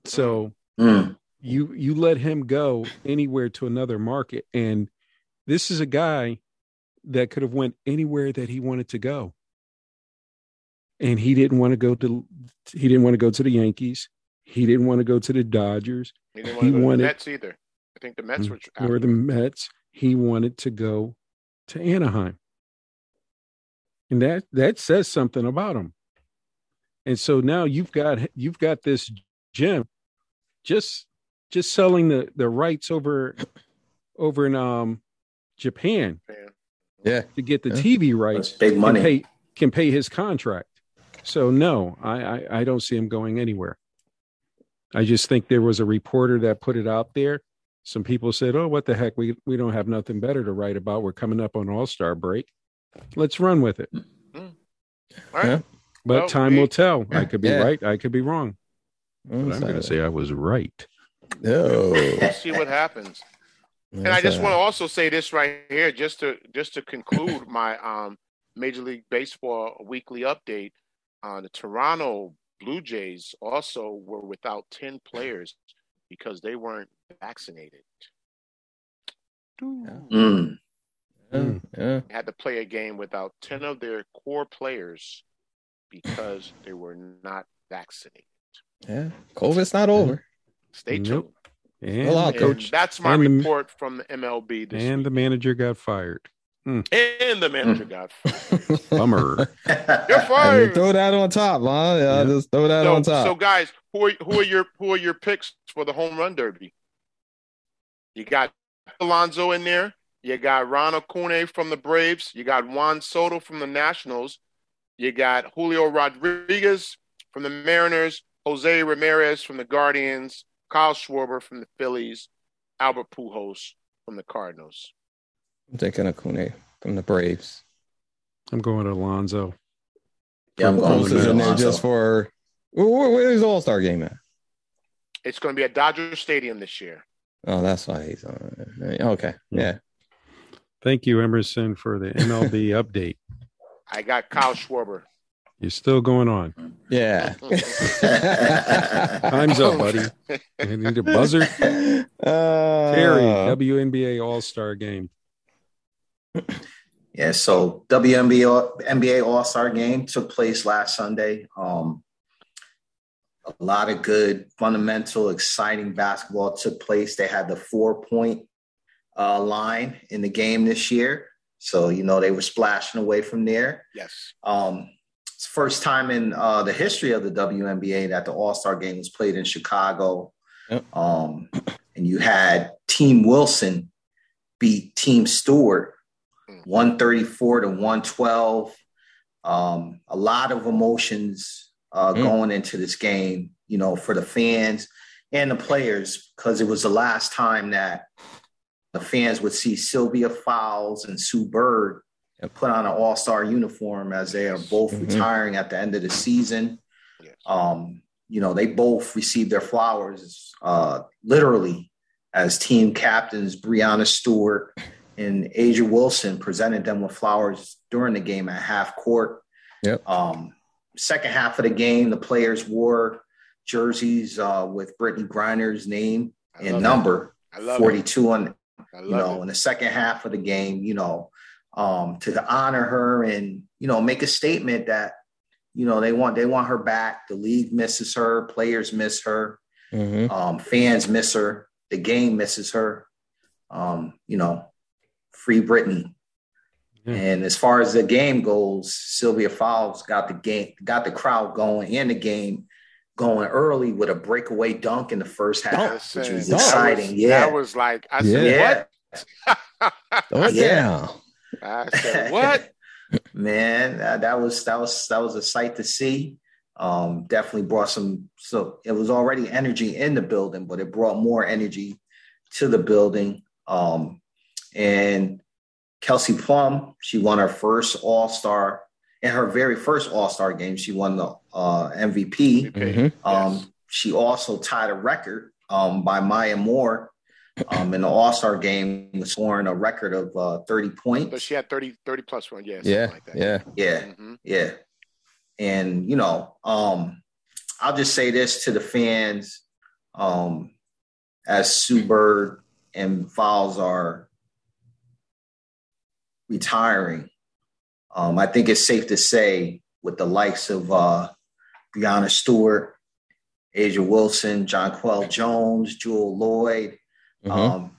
[0.05, 1.17] So Mm.
[1.41, 4.89] you you let him go anywhere to another market, and
[5.47, 6.39] this is a guy
[7.05, 9.35] that could have went anywhere that he wanted to go,
[11.01, 12.27] and he didn't want to go to
[12.73, 14.09] he didn't want to go to the Yankees.
[14.45, 16.97] He didn't want to go to the Dodgers He didn't He want to go to
[16.97, 17.59] the Mets either.
[17.99, 19.69] I think the Mets were or the Mets.
[19.91, 21.17] He wanted to go
[21.69, 22.39] to Anaheim.
[24.11, 25.95] And that that says something about him.
[27.05, 29.11] And so now you've got you've got this
[29.53, 29.89] gem
[30.63, 31.07] just
[31.51, 33.35] just selling the the rights over
[34.17, 35.03] over in um
[35.57, 36.21] Japan.
[37.05, 37.23] Yeah.
[37.37, 37.83] to get the Yeah.
[37.83, 39.01] TV That's rights big can money.
[39.01, 39.25] pay
[39.57, 40.69] can pay his contract.
[41.25, 43.77] So no, I, I I don't see him going anywhere.
[44.95, 47.41] I just think there was a reporter that put it out there.
[47.85, 49.17] Some people said, "Oh, what the heck?
[49.17, 51.03] We we don't have nothing better to write about.
[51.03, 52.47] We're coming up on All Star break.
[53.17, 53.89] Let's run with it."
[54.35, 54.43] All
[55.33, 55.45] right.
[55.47, 55.61] Yeah.
[56.05, 57.07] But Well, time we- will tell.
[57.11, 57.63] I could be Yeah.
[57.63, 57.83] right.
[57.83, 58.57] I could be wrong.
[59.25, 60.87] But I'm going to say I was right.
[61.41, 61.91] no.
[61.93, 63.21] We'll see what happens.
[63.93, 67.47] And I just want to also say this right here, just to just to conclude
[67.49, 68.17] my um,
[68.57, 70.73] Major League Baseball weekly update.
[71.23, 75.57] Uh, the Toronto Blue Jays also were without ten players
[76.09, 76.89] because they weren't
[77.21, 77.81] vaccinated.
[79.63, 80.59] Mm.
[81.33, 81.53] Yeah.
[81.77, 82.01] yeah.
[82.11, 85.25] Had to play a game without ten of their core players
[85.91, 88.23] because they were not vaccinated.
[88.89, 89.11] Yeah.
[89.35, 90.25] COVID's not over.
[90.73, 91.09] Stay tuned.
[91.09, 91.35] Nope.
[91.83, 94.83] And Well, I'll the And coach that's my and the- report from the MLB this
[94.83, 96.29] and the manager got fired.
[96.67, 96.87] Mm.
[96.93, 97.91] and the manager mm.
[97.91, 98.81] got fired.
[98.91, 99.49] Bummer.
[99.67, 100.75] You're I mean, fired.
[100.75, 101.97] throw that on top, huh?
[101.99, 102.25] Yeah, Yeah.
[102.25, 103.27] just throw that on So, top.
[103.27, 106.35] so guys, who are who are your who are your picks for the home run
[106.35, 106.75] derby?
[108.15, 108.53] You got
[109.01, 109.95] Alonso in there.
[110.23, 112.33] You got Ron Acuna from the Braves.
[112.35, 114.39] You got Juan Soto from the Nationals.
[114.97, 116.97] You got Julio Rodriguez
[117.33, 118.23] from the Mariners.
[118.45, 120.45] Jose Ramirez from the Guardians.
[120.71, 122.29] Kyle Schwarber from the Phillies.
[122.81, 123.73] Albert Pujols
[124.05, 124.93] from the Cardinals.
[125.71, 127.63] I'm thinking of Kune from the Braves.
[128.53, 129.55] I'm going to Alonso.
[130.59, 131.63] Yeah, I'm going This with is in there Alonso.
[131.65, 132.31] just for
[132.71, 134.15] where, where- where's the All Star game at?
[135.25, 137.05] It's going to be at Dodger Stadium this year.
[137.47, 138.97] Oh, that's why he's on.
[139.01, 139.79] Okay, yeah.
[140.83, 143.17] Thank you, Emerson, for the MLB update.
[143.91, 145.03] I got Kyle Schwarber.
[145.61, 146.55] You're still going on.
[146.89, 147.35] Yeah.
[149.23, 150.01] Time's up, buddy.
[150.69, 151.47] You need a buzzer.
[152.21, 155.09] Uh, Terry, WNBA All Star Game.
[157.19, 161.49] Yeah, so WNBA NBA All Star Game took place last Sunday.
[161.57, 162.05] Um,
[163.45, 167.17] a lot of good, fundamental, exciting basketball took place.
[167.17, 168.47] They had the four point
[169.17, 171.27] uh, line in the game this year,
[171.59, 173.85] so you know they were splashing away from there.
[173.95, 174.35] Yes.
[174.45, 174.89] Um,
[175.35, 178.77] it's the first time in uh, the history of the WNBA that the All Star
[178.77, 180.33] Game was played in Chicago.
[180.71, 180.85] Yep.
[180.97, 181.49] Um,
[181.97, 183.91] and you had Team Wilson
[184.61, 185.95] beat Team Stewart
[186.69, 188.77] 134 to 112.
[189.45, 192.23] Um, a lot of emotions uh, Mm.
[192.23, 194.87] going into this game, you know, for the fans
[195.33, 198.05] and the players, because it was the last time that
[198.93, 202.03] the fans would see Sylvia Fowles and Sue Bird
[202.43, 202.55] Yep.
[202.55, 205.09] put on an all star uniform as they are both Mhm.
[205.09, 206.79] retiring at the end of the season.
[207.25, 207.35] Yes.
[207.47, 211.91] Um, you know, they both received their flowers uh, literally
[212.35, 214.75] as team captains, Breanna Stewart
[215.19, 219.43] and A'ja Wilson presented them with flowers during the game at half court.
[219.83, 220.09] Yep.
[220.09, 220.55] Um,
[220.97, 223.23] second half of the game, the players wore
[223.67, 228.55] jerseys uh, with Brittney Griner's name I love and number I love 42 on
[228.95, 229.43] I you know, it.
[229.43, 231.31] in the second half of the game, you know,
[231.75, 235.13] um, to honor her and you know make a statement that
[235.75, 237.29] you know they want they want her back.
[237.29, 239.59] The league misses her, players miss her,
[239.93, 240.31] mhm.
[240.31, 243.07] um, fans miss her, the game misses her.
[243.71, 244.68] Um, you know,
[245.39, 246.13] free Brittney.
[247.05, 247.15] Yeah.
[247.15, 251.55] And as far as the game goes, Sylvia Fowles got the game, got the crowd
[251.55, 252.67] going and the game
[253.17, 256.61] going early with a breakaway dunk in the first half, Listen, which was Dunk.
[256.63, 257.07] exciting.
[257.07, 258.33] That was, yeah, That was like I Yeah.
[258.33, 258.85] said, yeah.
[259.81, 260.25] what?
[260.29, 261.09] Throw it Yeah.
[261.63, 262.73] I said, what?
[263.33, 266.37] man that, that was that was that was a sight to see
[266.77, 271.17] um definitely brought some so it was already energy in the building but it brought
[271.17, 271.99] more energy
[272.51, 274.21] to the building um
[274.79, 275.41] and
[276.01, 278.81] kelsey plum she won her first all-star
[279.21, 282.73] in her very first all-star game she won the uh mvp MVP.
[282.73, 283.13] Mhm.
[283.25, 283.67] um Yes.
[283.89, 287.11] she also tied a record um by maya moore
[287.71, 291.69] um in the all-star game scoring a record of uh 30 points But she had
[291.69, 292.65] 30, 30 plus one.
[292.65, 292.81] Yeah.
[292.85, 293.07] Yeah.
[293.11, 293.37] Like that.
[293.37, 293.59] Yeah.
[293.77, 294.39] yeah Mhm.
[294.45, 294.71] yeah.
[295.59, 297.21] And you know, um,
[297.81, 299.63] I'll just say this to the fans,
[300.15, 300.71] um,
[301.49, 302.63] as Sue Bird
[302.95, 304.28] and Fowles are
[306.49, 307.29] retiring,
[308.15, 311.29] um, I think it's safe to say with the likes of uh
[311.97, 312.95] Breanna Stewart,
[313.77, 316.99] A'ja Wilson, Jonquel Jones, Jewell Loyd,
[317.45, 317.51] Mhm.
[317.51, 317.97] um,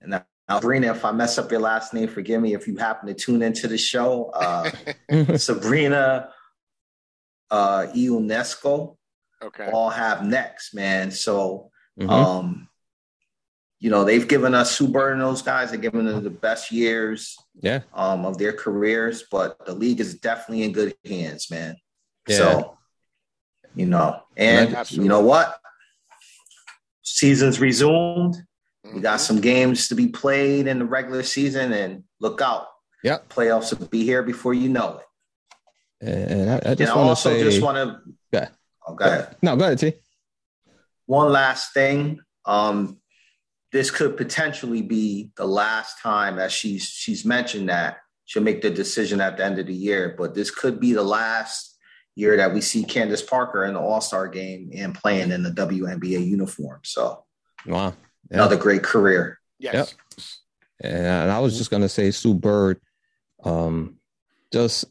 [0.00, 3.06] and now, Sabrina, if I mess up your last name, forgive me if you happen
[3.08, 4.30] to tune into the show.
[4.30, 4.70] Uh,
[5.36, 6.30] Sabrina
[7.50, 8.96] uh Ionescu
[9.42, 9.70] Okay.
[9.72, 11.10] all have necks, man.
[11.10, 12.08] So Mhm.
[12.10, 12.68] um
[13.82, 16.70] you know, they've given us Sue Bird and those guys, they've given them the best
[16.70, 17.80] years yeah.
[17.92, 21.76] um of their careers, but the league is definitely in good hands, man.
[22.28, 22.36] Yeah.
[22.36, 22.78] So
[23.74, 25.04] you know, and Absolutely.
[25.04, 25.58] you know what?
[27.02, 28.36] Season's resumed.
[28.94, 29.26] We got Mhm.
[29.26, 32.68] some games to be played in the regular season, and look out.
[33.02, 33.18] Yeah.
[33.30, 35.06] Playoffs will be here before you know it.
[36.06, 38.00] And I, I just want to also say, just want to.
[38.30, 38.48] Yeah.
[38.86, 39.36] Oh, go ahead.
[39.42, 39.94] no, go ahead, T.
[41.06, 42.20] One last thing.
[42.44, 43.01] Um,
[43.72, 48.70] this could potentially be the last time that she's she's mentioned that she'll make the
[48.70, 51.78] decision at the end of the year, but this could be the last
[52.14, 55.50] year that we see Candace Parker in the All Star game and playing in the
[55.50, 56.80] WNBA uniform.
[56.84, 57.24] So
[57.66, 57.94] Wow.
[58.30, 58.38] Yeah.
[58.38, 59.38] another great career.
[59.58, 59.94] Yes.
[60.80, 62.80] And I was just gonna say Sue Bird.
[63.44, 63.98] Um,
[64.52, 64.84] just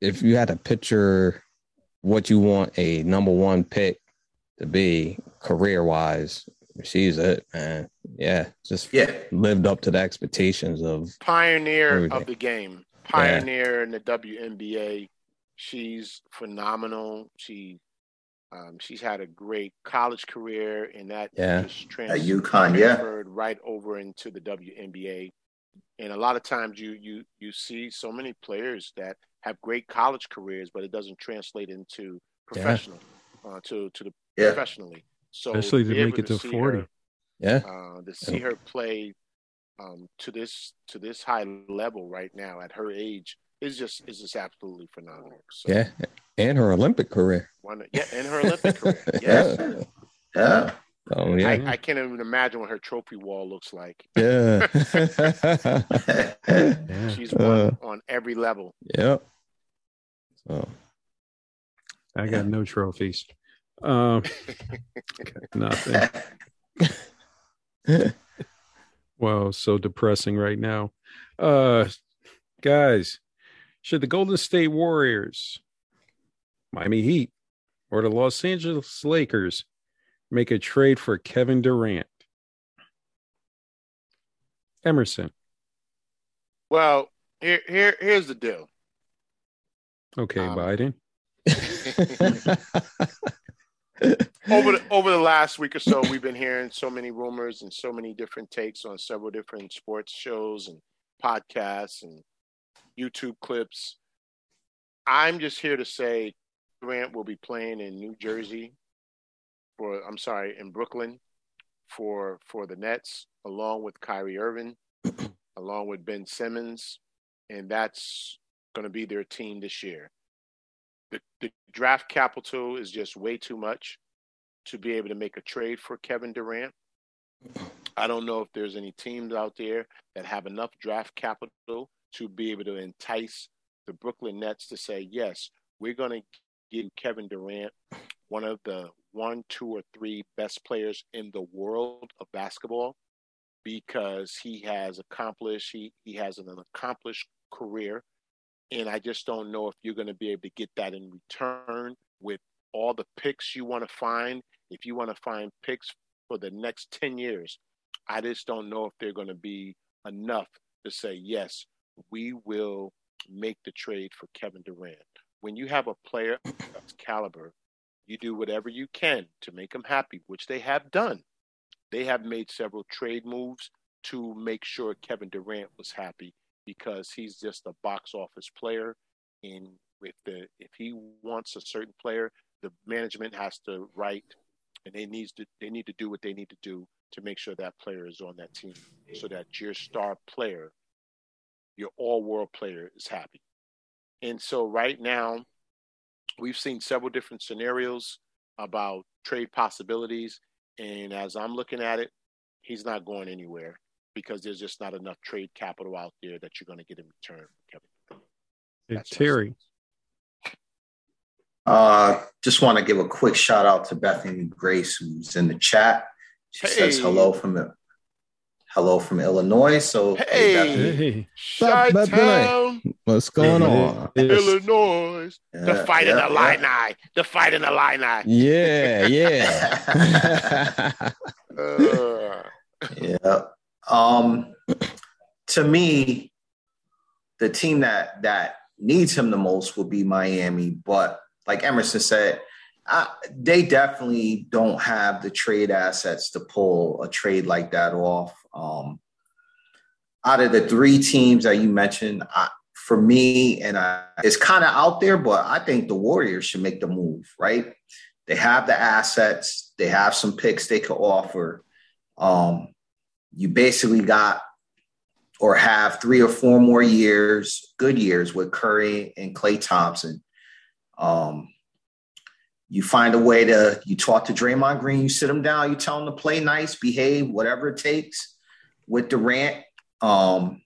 [0.00, 1.42] if you had to picture
[2.02, 4.00] what you want a number one pick
[4.58, 6.46] to be career wise,
[6.84, 7.88] she's it, man.
[8.16, 9.10] Yeah, just Yeah.
[9.32, 12.12] lived up to the expectations of Pioneer Everything.
[12.20, 12.84] of the game.
[13.04, 15.08] Pioneer in the WNBA.
[15.56, 17.30] She's phenomenal.
[17.36, 17.78] She
[18.52, 21.62] um, she's had a great college career, and that Yeah.
[21.62, 22.94] just trans- At UConn, yeah.
[22.94, 25.30] transferred right over into the WNBA.
[25.98, 29.86] And a lot of times, you you you see so many players that have great
[29.88, 33.00] college careers, but it doesn't translate into professional
[33.44, 34.48] uh, to to the Yeah.
[34.52, 35.04] professionally.
[35.30, 36.78] So Especially to be make it to see 40.
[36.78, 36.88] her,
[37.40, 39.14] yeah, uh, to see her play
[39.78, 44.20] um, to this to this high level right now at her age is just is
[44.20, 45.44] just absolutely phenomenal.
[45.50, 45.88] So yeah,
[46.38, 47.50] and her Olympic career.
[47.62, 49.56] one, yeah, in her Olympic career, yes.
[49.58, 49.82] Yeah.
[50.34, 50.70] Yeah.
[51.14, 54.02] Oh yeah, I, I can't even imagine what her trophy wall looks like.
[54.16, 54.66] yeah.
[56.48, 57.08] Yeah.
[57.14, 58.74] She's Uh, won on every level.
[58.96, 59.22] Yep.
[60.46, 60.68] So
[62.16, 63.26] I got no trophies.
[63.82, 64.22] Um,
[65.54, 66.08] nothing.
[69.18, 70.92] Wow, so depressing right now.
[71.38, 71.88] Uh
[72.60, 73.20] guys,
[73.82, 75.60] should the Golden State Warriors,
[76.72, 77.30] Miami Heat,
[77.90, 79.64] or the Los Angeles Lakers
[80.30, 82.06] make a trade for Kevin Durant?
[84.84, 85.30] Emerson.
[86.70, 87.08] Well,
[87.40, 88.68] here, here, here's the deal.
[90.18, 90.94] Okay, Um, Biden.
[94.02, 97.72] over the over the last week or so, we've been hearing so many rumors and
[97.72, 100.78] so many different takes on several different sports shows and
[101.22, 102.22] podcasts and
[102.98, 103.96] YouTube clips.
[105.06, 106.34] I'm just here to say
[106.82, 108.72] Durant will be playing in New Jersey
[109.78, 111.18] for I'm sorry, in Brooklyn
[111.88, 114.76] for for the Nets, along with Kyrie Irving,
[115.56, 116.98] along with Ben Simmons,
[117.50, 118.38] and that's
[118.74, 120.10] gonna be their team this year.
[121.10, 123.98] The, the draft capital is just way too much
[124.66, 126.72] to be able to make a trade for Kevin Durant.
[127.96, 132.28] I don't know if there's any teams out there that have enough draft capital to
[132.28, 133.48] be able to entice
[133.86, 136.22] the Brooklyn Nets to say, yes, we're going to
[136.72, 137.72] give Kevin Durant
[138.28, 142.96] one of the one, two, or three best players in the world of basketball
[143.64, 148.02] because he has accomplished, he, he has an accomplished career.
[148.72, 151.10] And I just don't know if you're going to be able to get that in
[151.10, 152.40] return with
[152.72, 154.42] all the picks you want to find.
[154.70, 155.88] If you want to find picks
[156.28, 157.58] for the next 10 years,
[158.08, 159.76] I just don't know if they're going to be
[160.06, 160.48] enough
[160.84, 161.66] to say, yes,
[162.10, 162.92] we will
[163.30, 164.96] make the trade for Kevin Durant.
[165.40, 167.52] When you have a player that's caliber,
[168.06, 171.22] you do whatever you can to make them happy, which they have done.
[171.92, 173.70] They have made several trade moves
[174.04, 176.34] to make sure Kevin Durant was happy
[176.66, 178.96] because he's just a box office player.
[179.42, 179.68] And
[180.02, 182.30] if the if he wants a certain player,
[182.62, 184.24] the management has to write
[184.84, 187.38] and they needs to they need to do what they need to do to make
[187.38, 188.74] sure that player is on that team
[189.14, 190.72] so that your star player,
[191.76, 193.40] your all world player is happy.
[194.22, 195.44] And so right now,
[196.38, 198.18] we've seen several different scenarios
[198.58, 200.40] about trade possibilities.
[200.78, 202.10] And as I'm looking at it,
[202.62, 203.78] he's not going anywhere
[204.16, 207.04] because there's just not enough trade capital out there that you're going to get in
[207.04, 207.86] return, Kevin.
[208.88, 209.54] Hey, Terry.
[211.66, 215.54] Uh, just want to give a quick shout out to Bethany Grace, who's in the
[215.56, 216.06] chat.
[216.50, 217.74] She says hello from
[218.72, 219.80] hello from Illinois.
[219.80, 220.54] So Hey.
[220.54, 220.96] Bethany.
[220.96, 224.10] Hey, Stop, Beth Chi-town, What's going Hey, on?
[224.14, 226.54] hey, Illinois, the Yeah, fight in yeah, the yeah.
[226.54, 228.22] Illini, the fight in the Illini.
[228.26, 231.10] Yeah, yeah.
[231.58, 232.42] Uh,
[233.00, 233.42] Yeah.
[233.88, 234.54] Um,
[235.48, 236.32] to me,
[237.38, 240.70] the team that that needs him the most would be Miami.
[240.70, 242.40] But like Emerson said,
[242.86, 248.34] I, they definitely don't have the trade assets to pull a trade like that off.
[248.54, 249.00] Um,
[250.24, 254.64] out of the three teams that you mentioned, I, for me, and I, it's kind
[254.64, 257.32] of out there, but I think the Warriors should make the move.
[257.38, 257.72] Right?
[258.26, 259.72] They have the assets.
[259.78, 261.64] They have some picks they could offer.
[262.18, 262.68] Um,
[263.34, 264.42] you basically got
[265.38, 270.22] or have three or four more years, good years with Curry and Klay Thompson.
[270.96, 271.48] Um,
[272.68, 275.76] you find a way to you talk to Draymond Green, you sit him down, you
[275.76, 278.36] tell him to play nice, behave, whatever it takes
[278.88, 279.62] with Durant.
[280.00, 280.62] Um,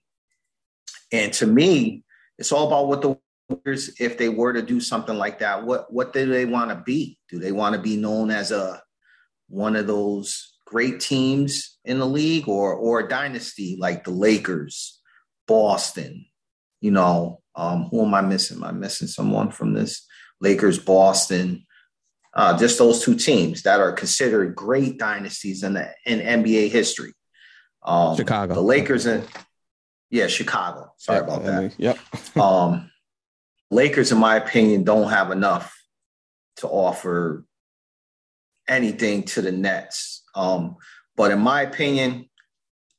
[1.11, 2.03] and to me,
[2.37, 3.17] it's all about what the
[3.51, 6.75] Warriors, if they were to do something like that, what what do they want to
[6.75, 7.17] be?
[7.29, 8.81] Do they want to be known as a
[9.49, 15.01] one of those great teams in the league or or a dynasty like the Lakers,
[15.47, 16.25] Boston,
[16.79, 18.57] you know, um, who am I missing?
[18.57, 20.07] Am I missing someone from this?
[20.39, 21.67] Lakers, Boston,
[22.33, 27.13] uh, just those two teams that are considered great dynasties in the in NBA history.
[27.83, 28.53] Um, Chicago.
[28.53, 29.27] the Lakers and
[30.09, 30.93] yeah, Chicago.
[30.97, 31.73] Sorry about that.
[31.77, 31.99] Yep.
[32.41, 32.89] Um,
[33.69, 35.77] Lakers, in my opinion, don't have enough
[36.57, 37.45] to offer
[38.67, 40.20] anything to the Nets.
[40.35, 40.77] Um,
[41.15, 42.29] but in my opinion,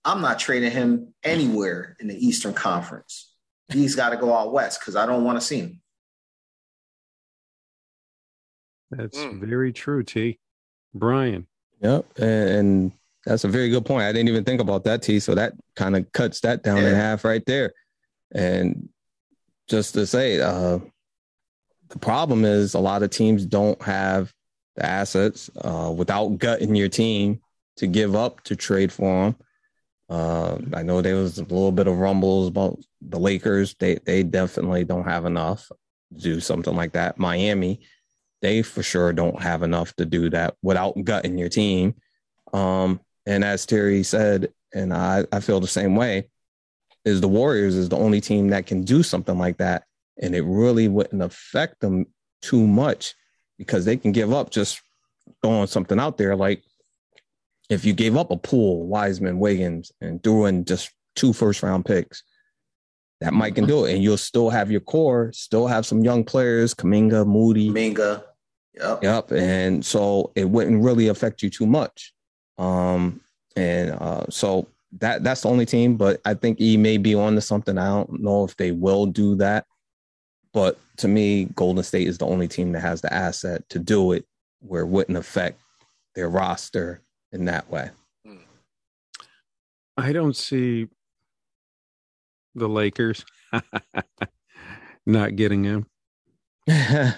[0.05, 3.33] I'm not trading him anywhere in the Eastern Conference.
[3.69, 5.79] He's got to go out west because I don't want to see him.
[8.91, 9.41] that's Mm.
[9.41, 10.39] very true, T.
[10.95, 11.47] Brian.
[11.81, 12.05] Yep.
[12.19, 12.93] And, and
[13.25, 14.03] that's a very good point.
[14.05, 15.19] I didn't even think about that, T.
[15.19, 17.73] So that kind of cuts that down in half right there.
[18.35, 18.91] And
[19.69, 20.79] just to say, uh,
[21.89, 24.33] the problem is a lot of teams don't have
[24.77, 27.41] the assets uh, without gutting your team
[27.77, 29.37] to give up to trade for them.
[30.09, 33.75] Uh, I know there was a little bit of rumbles about the Lakers.
[33.79, 37.19] They they definitely don't have enough to do something like that.
[37.19, 37.81] Miami,
[38.43, 41.95] they for sure don't have enough to do that without gutting your team.
[42.53, 46.29] Um, and as Terry said, and I, I feel the same way,
[47.05, 49.85] is the Warriors is the only team that can do something like that.
[50.21, 52.07] And it really wouldn't affect them
[52.43, 53.15] too much
[53.67, 54.81] because they can give up just
[55.43, 56.37] throwing something out there.
[56.37, 56.63] Like
[57.71, 61.85] if you gave up a Poole, Wiseman, Wiggins, and threw in just two first round
[61.85, 62.23] picks,
[63.21, 63.95] that might can do it.
[63.95, 67.71] And you'll still have your core, still have some young players, Kuminga, Moody.
[67.71, 68.25] Minga.
[68.75, 69.03] Yep.
[69.03, 69.33] Yep.
[69.33, 72.13] And so it wouldn't really affect you too much.
[72.59, 73.21] Um,
[73.55, 74.67] and uh, so
[74.99, 77.79] that that's the only team, but I think he may be on to something.
[77.79, 79.67] I don't know if they will do that.
[80.53, 84.13] But to me, Golden State is the only team that has the asset to do
[84.13, 84.27] it
[84.61, 85.61] where it wouldn't affect
[86.15, 87.01] their roster
[87.33, 87.91] in that way.
[89.97, 90.89] I don't see
[92.55, 93.25] the Lakers
[95.07, 95.87] not getting him.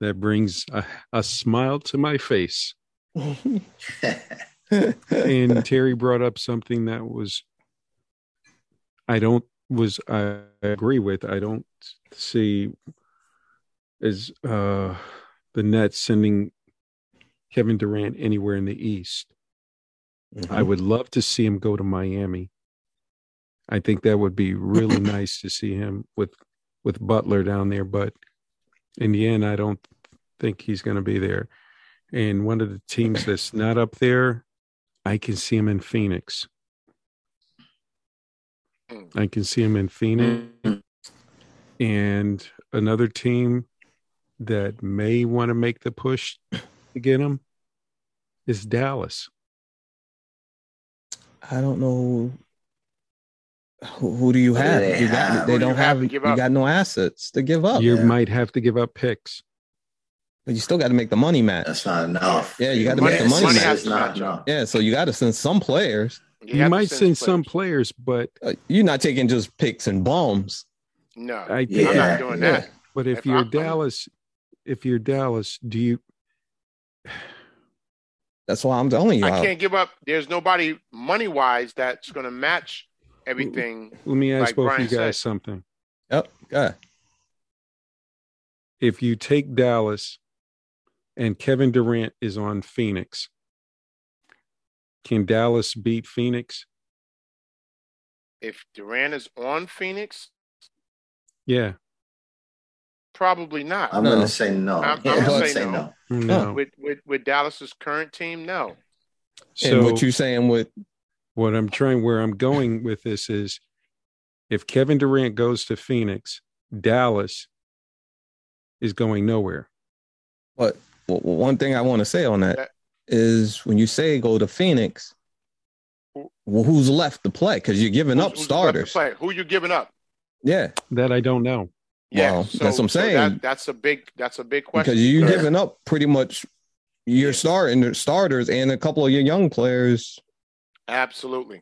[0.00, 2.74] That brings a, a smile to my face.
[5.10, 7.42] And Terry brought up something that was,
[9.08, 11.24] I don't was I agree with.
[11.24, 11.66] I don't
[12.12, 12.70] see
[14.02, 14.94] as uh,
[15.54, 16.52] the Nets sending
[17.52, 19.26] Kevin Durant anywhere in the East.
[20.50, 22.50] I would love to see him go to Miami.
[23.68, 26.34] I think that would be really nice to see him with
[26.84, 28.12] with Butler down there, but
[28.98, 29.80] in the end, I don't
[30.40, 31.48] think he's going to be there.
[32.12, 34.44] And one of the teams that's not up there,
[35.04, 36.48] I can see him in Phoenix.
[39.14, 40.46] I can see him in Phoenix.
[41.80, 43.66] And another team
[44.40, 47.40] that may want to make the push to get him
[48.46, 49.28] is Dallas.
[51.50, 52.32] I don't know.
[53.98, 54.80] Who, who do you Who do have?
[54.80, 55.46] they you got have?
[55.46, 56.36] they do don't you have have, to you up?
[56.36, 57.80] got no assets to give up.
[57.80, 58.04] You Yeah.
[58.04, 59.42] might have to give up picks.
[60.44, 61.66] But you still got to make the money match.
[61.66, 62.56] That's not enough.
[62.58, 63.84] Yeah, you gotta make the money Money match.
[63.84, 64.42] not enough.
[64.46, 66.20] Yeah, so you got to send some players.
[66.42, 67.92] You, have to might send some players.
[67.92, 70.64] players, but Uh, you're not taking just picks and bombs.
[71.16, 71.88] No, I think Yeah.
[71.90, 72.50] I'm not doing Yeah.
[72.60, 72.70] that.
[72.94, 74.08] But if, If you're I'm- Dallas,
[74.64, 76.00] if you're Dallas, do you?
[78.46, 79.26] That's why I'm telling you.
[79.26, 79.90] I I- can't give up.
[80.06, 82.88] There's nobody money wise that's going to match
[83.26, 83.90] everything.
[84.04, 85.22] Let me ask Like both Brian you guys said.
[85.22, 85.64] something.
[86.10, 86.28] Yep.
[86.48, 86.74] Go
[88.80, 90.18] If you take Dallas,
[91.16, 93.28] and Kevin Durant is on Phoenix,
[95.08, 96.66] can Dallas beat Phoenix?
[98.40, 100.28] If Durant is on Phoenix,
[101.46, 101.72] Yeah,
[103.14, 103.92] probably not.
[103.94, 104.14] I'm No.
[104.14, 104.80] gonna say no.
[104.82, 105.94] I'm- I'm gonna gonna say no.
[106.10, 106.52] no.
[106.52, 108.76] With with with Dallas's current team, no.
[109.54, 110.68] So and what you saying with
[111.34, 113.60] what I'm trying, where I'm going with this is,
[114.50, 116.42] if Kevin Durant goes to Phoenix,
[116.78, 117.48] Dallas
[118.80, 119.70] is going nowhere.
[120.56, 120.76] But
[121.08, 122.70] w- w- one thing I want to say on that That-
[123.08, 125.14] is when you say go to Phoenix,
[126.46, 127.56] well, who's left to play?
[127.56, 128.92] Because you're giving up Who's- who's left to starters.
[128.92, 129.14] play?
[129.18, 129.90] Who you giving up?
[130.42, 131.70] Yeah, That I don't know.
[132.10, 133.14] Yeah, Well, so, that's what I'm so saying.
[133.16, 134.90] that, that's a big that's a big question.
[134.94, 136.46] because you're giving up pretty much
[137.06, 137.36] your Yeah.
[137.36, 140.18] starting starters and a couple of your young players.
[140.86, 141.60] Absolutely.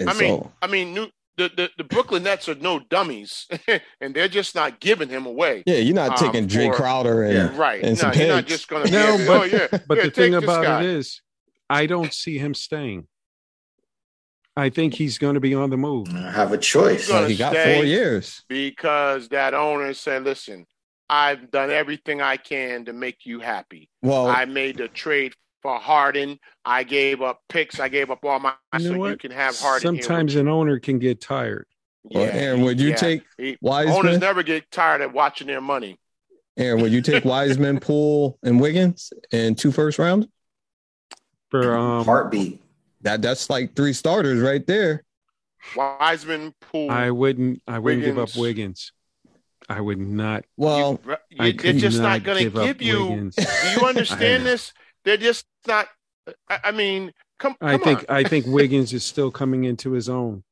[0.00, 3.46] And I mean, so, I mean, new, the, the the Brooklyn Nets are no dummies,
[4.00, 5.62] and they're just not giving him away.
[5.66, 7.56] yeah, you're not um, taking Jae for- Crowder and Yeah.
[7.58, 7.82] Right?
[7.82, 8.50] And no, some you're not picks.
[8.50, 8.92] just going to.
[8.92, 10.82] No, but- oh, yeah, But yeah, the thing about guy.
[10.82, 11.20] it is,
[11.68, 13.06] I don't see him staying.
[14.56, 16.08] I think he's going to be on the move.
[16.14, 17.00] I have a choice.
[17.00, 18.44] He's gonna he got four years.
[18.48, 20.66] because that owner said, "Listen,
[21.10, 23.90] I've done everything I can to make you happy.
[24.02, 25.34] Well, I made the trade
[25.64, 26.38] for Harden.
[26.64, 27.80] I gave up picks.
[27.80, 29.18] I gave up all my You know so you what?
[29.18, 29.80] can have Harden.
[29.98, 31.66] Sometimes with an owner can get tired.
[32.04, 32.20] you.
[32.20, 32.96] well, Aaron, would you yeah.
[32.96, 33.96] take He- Wiseman?
[33.96, 35.98] owners never get tired of watching their money.
[36.58, 40.26] Aaron, would you take Wiseman, Poole, and Wiggins and two first rounds?
[41.50, 42.60] For um, Heartbeat.
[43.00, 45.02] That that's like three starters right there.
[45.74, 46.90] Wiseman, Poole.
[46.90, 47.62] I wouldn't.
[47.66, 48.38] I wouldn't give up Wiggins.
[48.38, 48.92] Wiggins.
[49.68, 50.44] I would not.
[50.58, 53.02] Well, you, I they're just not not going to give give you.
[53.06, 53.36] Wiggins.
[53.36, 53.44] Do
[53.80, 54.72] you understand this?
[55.04, 55.88] They're just not.
[56.48, 57.56] I, I mean, come.
[57.60, 57.98] I come think.
[58.08, 58.16] on.
[58.16, 60.42] I think Wiggins is still coming into his own.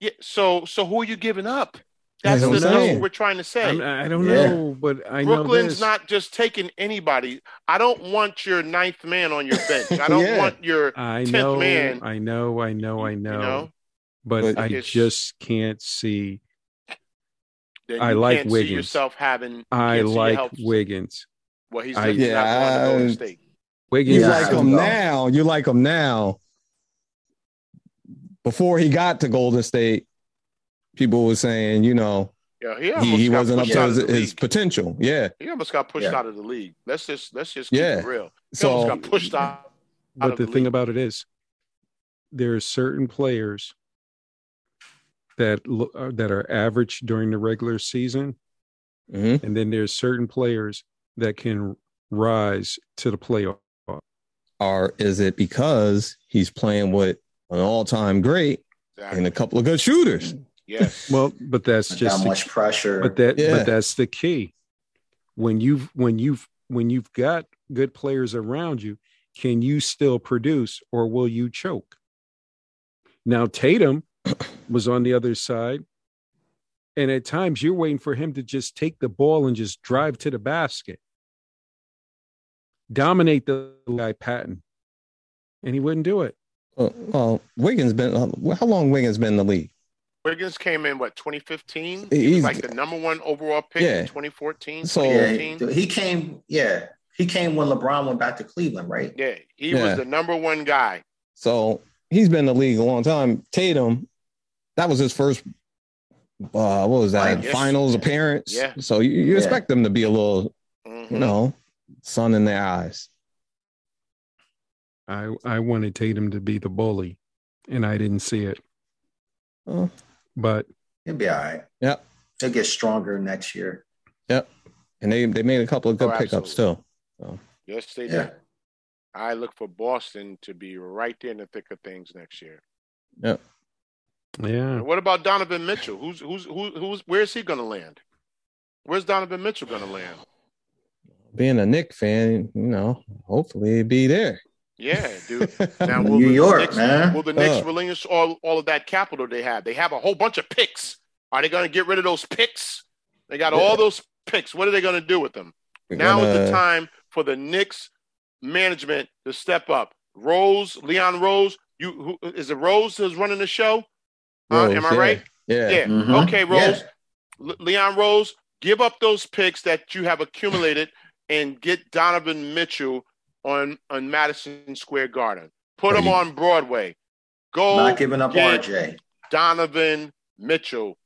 [0.00, 1.76] Yeah, so so who are you giving up?
[2.22, 3.64] That's That's, the, I'm that's what we're trying to say.
[3.70, 4.50] I'm, I don't Yeah.
[4.50, 5.80] know, but I know Brooklyn's this.
[5.80, 7.40] not just taking anybody.
[7.66, 9.90] I don't want your ninth man on your bench.
[9.92, 10.36] I don't Yeah.
[10.38, 11.56] want your I 10th know.
[11.56, 12.00] man.
[12.02, 12.60] I know.
[12.60, 13.06] I know.
[13.06, 13.32] I know.
[13.32, 13.70] You know,
[14.26, 16.40] But, But I just can't see.
[17.98, 18.68] I like can't Wiggins.
[18.68, 19.64] see yourself having.
[19.72, 21.26] I can't see your like Wiggins.
[21.70, 23.40] Well, he's, I- he's not going to Yeah, Golden State.
[23.90, 24.16] Wiggins.
[24.16, 25.26] you Yeah, like him now.
[25.26, 26.38] You like him now.
[28.42, 30.06] Before he got to Golden State,
[30.96, 32.32] people were saying, you know,
[32.62, 34.96] Yeah, he he, he wasn't up to his, his potential.
[34.98, 35.28] Yeah.
[35.38, 36.14] He almost got pushed Yeah.
[36.18, 36.74] out of the league.
[36.86, 37.98] Let's just let's just keep Yeah.
[38.00, 38.30] it real.
[38.50, 39.40] He So almost got pushed out.
[39.40, 39.72] out
[40.16, 41.26] But of the the thing about it is,
[42.32, 43.74] there are certain players
[45.36, 48.36] that lo- uh, that are average during the regular season,
[49.12, 49.42] mhm.
[49.42, 50.84] and then there's certain players
[51.16, 51.76] that can
[52.10, 53.58] rise to the playoff.
[54.60, 57.16] Or is it because he's playing with
[57.50, 58.60] an all-time great
[58.98, 60.34] and a couple of good shooters?
[60.66, 61.10] Yes.
[61.10, 63.00] Well, but that's Not just that the- much pressure.
[63.00, 63.56] but that Yeah.
[63.56, 64.54] but that's the key.
[65.34, 68.98] When you've when you've when you've got good players around you,
[69.36, 71.96] can you still produce or will you choke?
[73.26, 74.04] Now Tatum
[74.68, 75.84] was on the other side.
[76.96, 80.18] And at times you're waiting for him to just take the ball and just drive
[80.18, 80.98] to the basket.
[82.92, 84.62] Dominate the guy Payton.
[85.62, 86.36] And he wouldn't do it.
[86.76, 89.70] Well, well Wiggins been uh, how long Wiggins been in the league?
[90.24, 92.08] Wiggins came in what 2015.
[92.10, 94.00] He was like the number one overall pick Yeah.
[94.00, 94.86] in 2014.
[94.86, 96.42] So- yeah, he, he came.
[96.48, 96.86] Yeah,
[97.16, 99.12] he came when LeBron went back to Cleveland, right?
[99.16, 99.82] Yeah, he Yeah.
[99.82, 101.02] was the number one guy.
[101.34, 101.80] So
[102.10, 103.42] he's been in the league a long time.
[103.52, 104.08] Tatum,
[104.76, 105.42] that was his first.
[106.42, 107.44] Uh, what was that?
[107.46, 107.94] Finals.
[107.94, 108.54] Appearance.
[108.54, 108.72] Yeah.
[108.78, 109.38] So you, you Yeah.
[109.38, 110.54] expect them to be a little,
[110.86, 111.10] Mhm.
[111.10, 111.52] you know,
[112.02, 113.08] sun in their eyes.
[115.08, 117.18] I I wanted Tatum to be the bully,
[117.68, 118.60] and I didn't see it.
[119.66, 119.90] Oh.
[120.36, 120.66] But
[121.04, 121.62] He'll be all right.
[121.80, 122.04] Yep.
[122.40, 123.84] He'll get stronger next year.
[124.28, 124.48] Yep.
[125.00, 126.84] And they they made a couple of good Oh, pickups absolutely.
[127.18, 127.38] still.
[127.66, 128.24] Yes, they Yeah.
[128.24, 128.32] did.
[129.14, 132.62] I look for Boston to be right there in the thick of things next year.
[133.22, 133.40] Yep.
[134.40, 135.96] yeah, And what about Donovan Mitchell?
[135.98, 138.00] Who's who's who's, who's where's he going to land?
[138.84, 140.16] Where's Donovan Mitchell going to land?
[141.34, 144.40] Being a Knick fan, you know, hopefully be there.
[144.78, 145.52] Yeah, dude.
[145.80, 147.12] Now, New the York, Knicks, man.
[147.14, 147.66] Will the Knicks Uh.
[147.66, 149.62] relinquish all, all of that capital they have?
[149.64, 150.96] They have a whole bunch of picks.
[151.32, 152.84] Are they going to get rid of those picks?
[153.28, 154.54] They got all those picks.
[154.54, 155.52] What are they going to do with them?
[155.88, 157.90] We're Now is the time for the Knicks
[158.42, 159.92] management to step up.
[160.14, 163.84] Rose, Leon Rose, you who is it Rose who's running the show?
[164.50, 164.66] Huh?
[164.66, 164.98] Rose, Am I yeah.
[164.98, 165.22] right?
[165.46, 165.68] Yeah.
[165.70, 165.84] Yeah.
[165.86, 166.26] Mhm.
[166.26, 166.66] Okay, Yeah.
[166.70, 166.84] Rose.
[167.38, 170.90] Le- Leon Rose, give up those picks that you have accumulated
[171.30, 173.06] and get Donovan Mitchell
[173.44, 175.50] on on Madison Square Garden.
[175.78, 176.96] Put him on Broadway.
[177.54, 178.98] Go Not giving up RJ.
[179.30, 180.98] Donovan Mitchell,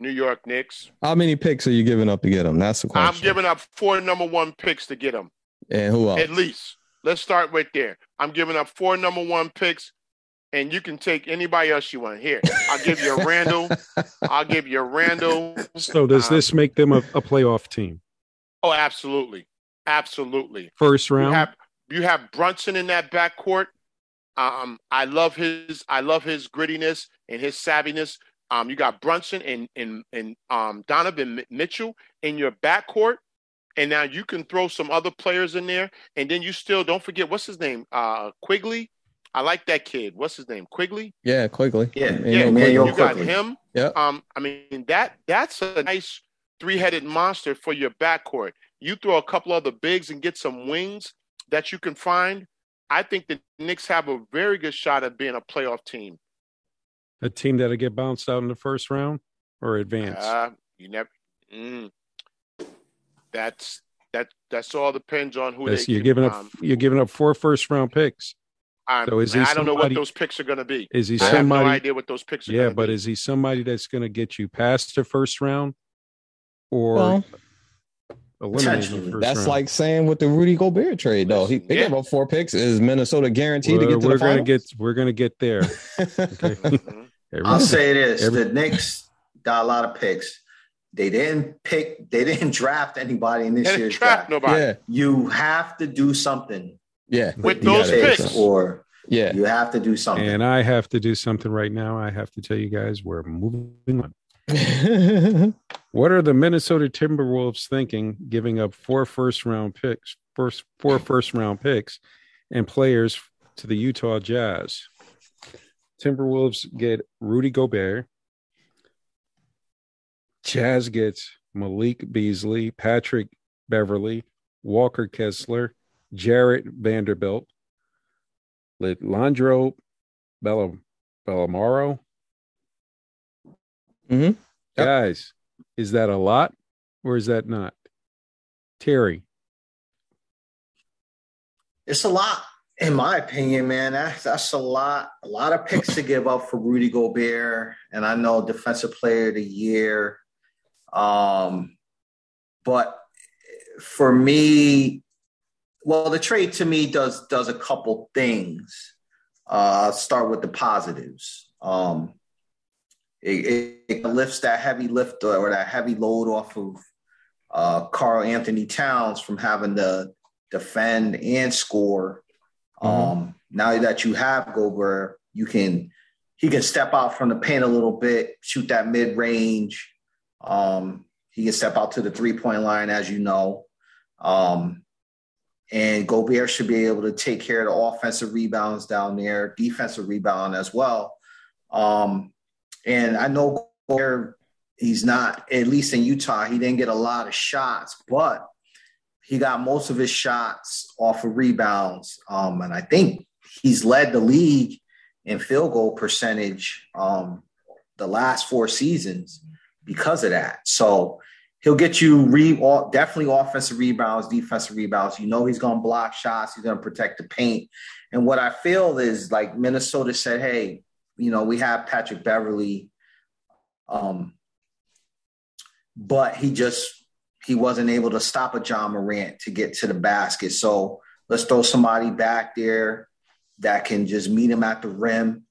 [0.00, 0.90] New York Knicks.
[1.02, 2.58] How many picks are you giving up to get him?
[2.58, 3.14] That's the question.
[3.14, 5.30] I'm giving up four number one picks to get him.
[5.70, 6.20] And who else?
[6.20, 6.76] At least.
[7.04, 7.98] Let's start right there.
[8.18, 9.92] I'm giving up four number one picks,
[10.52, 12.20] and you can take anybody else you want.
[12.20, 13.68] Here, I'll give you a Randle.
[14.30, 15.56] I'll give you a Randle.
[15.76, 18.00] so does Um, this make them a, a playoff team?
[18.62, 19.46] Oh, absolutely,
[19.86, 20.70] absolutely.
[20.76, 21.34] First You round.
[21.34, 21.54] have
[21.90, 23.66] you have Brunson in that backcourt.
[24.36, 28.16] Um, I love his I love his grittiness and his savviness.
[28.50, 33.16] Um, you got Brunson and and and um Donovan Mitchell in your backcourt,
[33.76, 37.02] and now you can throw some other players in there, and then you still don't
[37.02, 38.90] forget what's his name, uh, Quickley.
[39.34, 40.14] I like that kid.
[40.14, 41.14] What's his name, Quickley?
[41.24, 41.90] yeah, Quickley.
[41.94, 42.72] Yeah, You Yeah, know, man, Quickley.
[42.74, 43.32] you'll- you got Quickley.
[43.32, 43.56] him.
[43.74, 43.90] Yeah.
[43.96, 46.20] Um, I mean that that's a nice
[46.60, 48.52] three-headed monster for your backcourt.
[48.82, 51.14] You throw a couple other bigs and get some wings
[51.50, 52.46] that you can find.
[52.90, 56.18] I think the Knicks have a very good shot at being a playoff team.
[57.22, 59.20] a team that'll get bounced out in the first round
[59.60, 60.18] or advance.
[60.18, 61.08] Uh, you never.
[61.54, 61.90] Mm,
[63.32, 64.28] that's that.
[64.50, 65.92] That's all depends on who That's- they.
[65.92, 66.32] you're can, giving up.
[66.34, 68.34] um, you're giving up four first round picks.
[68.88, 70.88] I'm- so is he I don't know what those picks are going to be.
[70.92, 71.68] Is he I have no somebody?
[71.68, 72.52] idea what those picks are.
[72.52, 72.94] yeah, gonna but be.
[72.94, 75.74] is he somebody that's going to get you past the first round
[76.70, 77.24] or Well,
[78.42, 79.48] eliminate the that's round?
[79.48, 81.46] like saying with the Rudy Gobert trade, though.
[81.46, 81.82] He, they yeah.
[81.84, 82.52] gave up four picks.
[82.54, 84.46] Is Minnesota guaranteed Well, to get to we're the gonna finals?
[84.46, 85.62] get we're gonna get there.
[86.18, 86.56] Okay.
[87.34, 89.08] Every- I'll say this: every- the Knicks
[89.42, 90.40] got a lot of picks.
[90.92, 92.10] They didn't pick.
[92.10, 94.30] They didn't draft anybody in this They year's trap draft.
[94.30, 94.60] nobody.
[94.60, 96.78] yeah, You have to do something
[97.08, 97.32] yeah.
[97.38, 98.36] With You those gotta picks.
[98.36, 99.32] or Yeah.
[99.32, 100.26] you have to do something.
[100.28, 101.96] and I have to do something right now.
[101.98, 103.72] I have to tell you guys we're moving
[104.02, 104.12] on.
[105.92, 111.34] What are the Minnesota Timberwolves thinking, giving up four first round picks, first four first
[111.34, 112.00] round picks,
[112.50, 113.20] and players
[113.56, 114.88] to the Utah Jazz?
[116.02, 118.06] Timberwolves get Rudy Gobert.
[120.44, 123.28] Jazz gets Malik Beasley, Patrick
[123.68, 124.24] Beverley,
[124.62, 125.74] Walker Kessler,
[126.14, 127.46] Jarred Vanderbilt,
[128.80, 129.74] Landro
[130.42, 130.80] Bellam,
[131.28, 131.98] Bellamaro.
[134.10, 134.36] Mhm.
[134.76, 134.86] Yep.
[134.86, 135.32] Guys,
[135.76, 136.54] is that a lot
[137.04, 137.74] or is that not?
[138.80, 139.22] Terry,
[141.86, 142.42] It's a lot,
[142.78, 143.92] in my opinion, man.
[143.92, 145.10] That's that's a lot.
[145.22, 149.28] A lot of picks to give up for Rudy Gobert, and I know Defensive Player
[149.28, 150.18] of the Year.
[150.92, 151.76] Um,
[152.64, 152.98] but
[153.80, 155.02] for me,
[155.84, 158.94] well, the trade to me does does a couple things.
[159.46, 161.52] Uh, I'll start with the positives.
[161.60, 162.14] Um,
[163.22, 166.76] it, it, lifts that heavy lift or that heavy load off of
[167.50, 170.12] uh, Karl-Anthony Towns from having to
[170.50, 172.22] defend and score.
[172.82, 172.88] Mhm.
[172.88, 175.90] Um, now that you have Gobert, you can
[176.36, 179.94] he can step out from the paint a little bit, shoot that mid range.
[180.40, 183.66] Um, he can step out to the three point line, as you know.
[184.18, 184.82] Um,
[185.70, 190.08] and Gobert should be able to take care of the offensive rebounds down there, defensive
[190.08, 191.16] rebound as well.
[191.70, 192.32] Um,
[192.84, 194.38] and I know Gobert,
[194.76, 198.46] he's not, at least in Utah, he didn't get a lot of shots, but
[199.22, 202.18] he got most of his shots off of rebounds.
[202.28, 203.26] Um, and I think
[203.62, 204.80] he's led the league
[205.24, 207.42] in field goal percentage um,
[207.96, 209.42] the last four seasons
[209.84, 210.60] because of that.
[210.66, 211.20] So
[211.60, 212.60] he'll get you re-
[212.90, 215.20] definitely offensive rebounds, defensive rebounds.
[215.20, 216.54] You know he's going to block shots.
[216.54, 217.70] He's going to protect the paint.
[218.10, 220.82] And what I feel is like Minnesota said, hey,
[221.22, 222.90] you know, we have Patrick Beverley,
[223.88, 224.34] um,
[225.96, 226.90] but he just
[227.44, 230.50] he wasn't able to stop a Ja Morant to get to the basket.
[230.50, 233.08] So let's throw somebody back there
[233.60, 235.44] that can just meet him at the rim.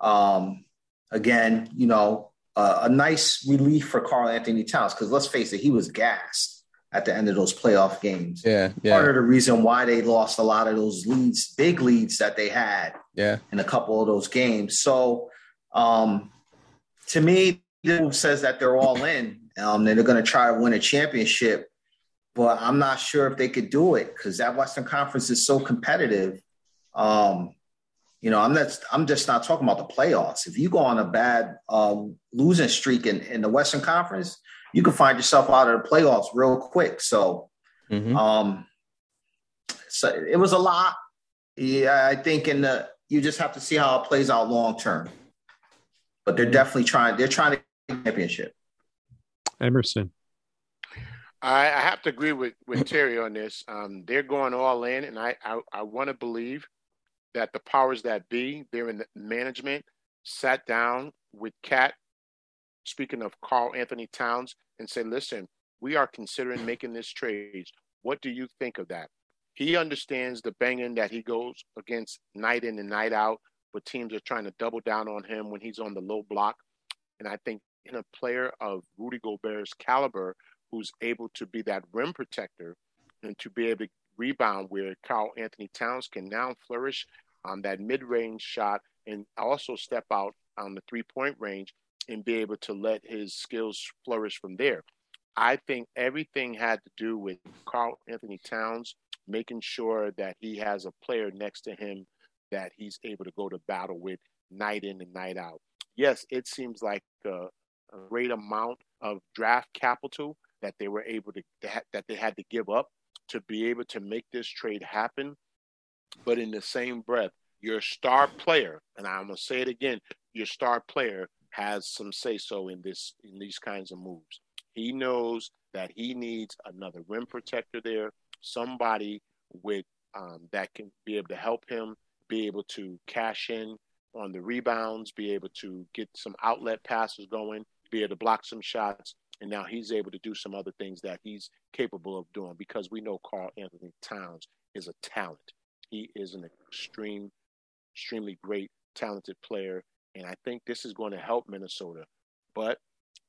[0.00, 0.64] Um,
[1.10, 5.70] again, you know, uh, a nice relief for Karl-Anthony Towns because let's face it, he
[5.70, 6.59] was gassed
[6.92, 8.42] at the end of those playoff games.
[8.44, 12.18] Yeah, Part of the reason why they lost a lot of those leads, big leads
[12.18, 13.38] that they had yeah.
[13.52, 14.80] in a couple of those games.
[14.80, 15.30] So,
[15.72, 16.32] um,
[17.08, 19.40] to me, it says that they're all in.
[19.58, 21.68] Um, and they're going to try to win a championship,
[22.34, 25.58] but I'm not sure if they could do it because that Western Conference is so
[25.58, 26.40] competitive.
[26.94, 27.54] Um,
[28.20, 28.78] you know, I'm not.
[28.92, 30.46] I'm just not talking about the playoffs.
[30.46, 34.38] If you go on a bad um, losing streak in, in the Western Conference,
[34.72, 37.00] you can find yourself out of the playoffs real quick.
[37.00, 37.50] So,
[37.90, 38.16] Mhm.
[38.16, 38.66] um,
[39.88, 40.96] so it was a lot.
[41.56, 44.78] Yeah, I think in the you just have to see how it plays out long
[44.78, 45.08] term.
[46.24, 47.16] But they're definitely trying.
[47.16, 47.56] They're trying to
[47.88, 48.54] get a championship.
[49.60, 50.12] Emerson.
[51.42, 53.64] I, I have to agree with, with Terry on this.
[53.66, 56.66] Um, they're going all in, and I, I, I want to believe
[57.34, 59.84] that the powers that be, they're in the management,
[60.22, 61.94] sat down with KAT,
[62.90, 65.48] speaking of Karl-Anthony Towns, and say, listen,
[65.80, 67.66] we are considering making this trade.
[68.02, 69.08] What do you think of that?
[69.54, 73.38] He understands the banging that he goes against night in and night out,
[73.72, 76.56] but teams are trying to double down on him when he's on the low block.
[77.18, 80.34] And I think in a player of Rudy Gobert's caliber,
[80.70, 82.76] who's able to be that rim protector
[83.22, 87.06] and to be able to rebound where Karl-Anthony Towns can now flourish
[87.44, 91.74] on that mid range shot and also step out on the three point range
[92.10, 94.82] and be able to let his skills flourish from there.
[95.36, 98.96] I think everything had to do with Carl Anthony Towns
[99.28, 102.06] making sure that he has a player next to him
[102.50, 104.18] that he's able to go to battle with
[104.50, 105.60] night in and night out.
[105.96, 107.48] Yes, it seems like a, a
[108.08, 111.42] great amount of draft capital that they were able to
[111.92, 112.88] that they had to give up
[113.28, 115.36] to be able to make this trade happen.
[116.24, 117.30] But in the same breath,
[117.60, 120.00] your star player, and I'm gonna say it again,
[120.32, 124.40] your star player has some say so in this in these kinds of moves.
[124.74, 129.22] He knows that he needs another rim protector there, somebody
[129.62, 129.84] with
[130.14, 131.96] um, that can be able to help him
[132.28, 133.76] be able to cash in
[134.14, 138.44] on the rebounds, be able to get some outlet passes going, be able to block
[138.44, 142.26] some shots, and now he's able to do some other things that he's capable of
[142.32, 145.38] doing because we know Karl-Anthony Towns is a talent.
[145.90, 147.30] He is an extreme,
[147.94, 149.82] extremely great, talented player,
[150.14, 152.04] and I think this is going to help Minnesota.
[152.54, 152.78] But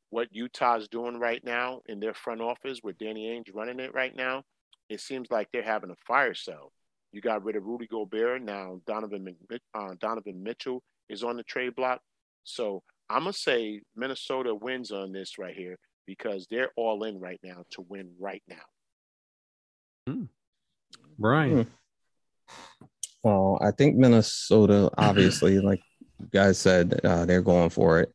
[0.10, 4.16] what Utah's doing right now in their front office, with Danny Ainge running it right
[4.16, 4.44] now,
[4.90, 6.72] it seems like they're having a fire sale.
[7.14, 8.42] You got rid of Rudy Gobert.
[8.42, 9.36] Now Donovan
[9.74, 12.02] uh, Donovan Mitchell is on the trade block.
[12.44, 17.40] So I'm gonna say Minnesota wins on this right here because they're all in right
[17.44, 18.56] now to win right now.
[21.18, 21.68] Brian.
[23.24, 25.91] Well, I think Minnesota, obviously, like you
[26.32, 28.14] guys said, uh, they're going for it.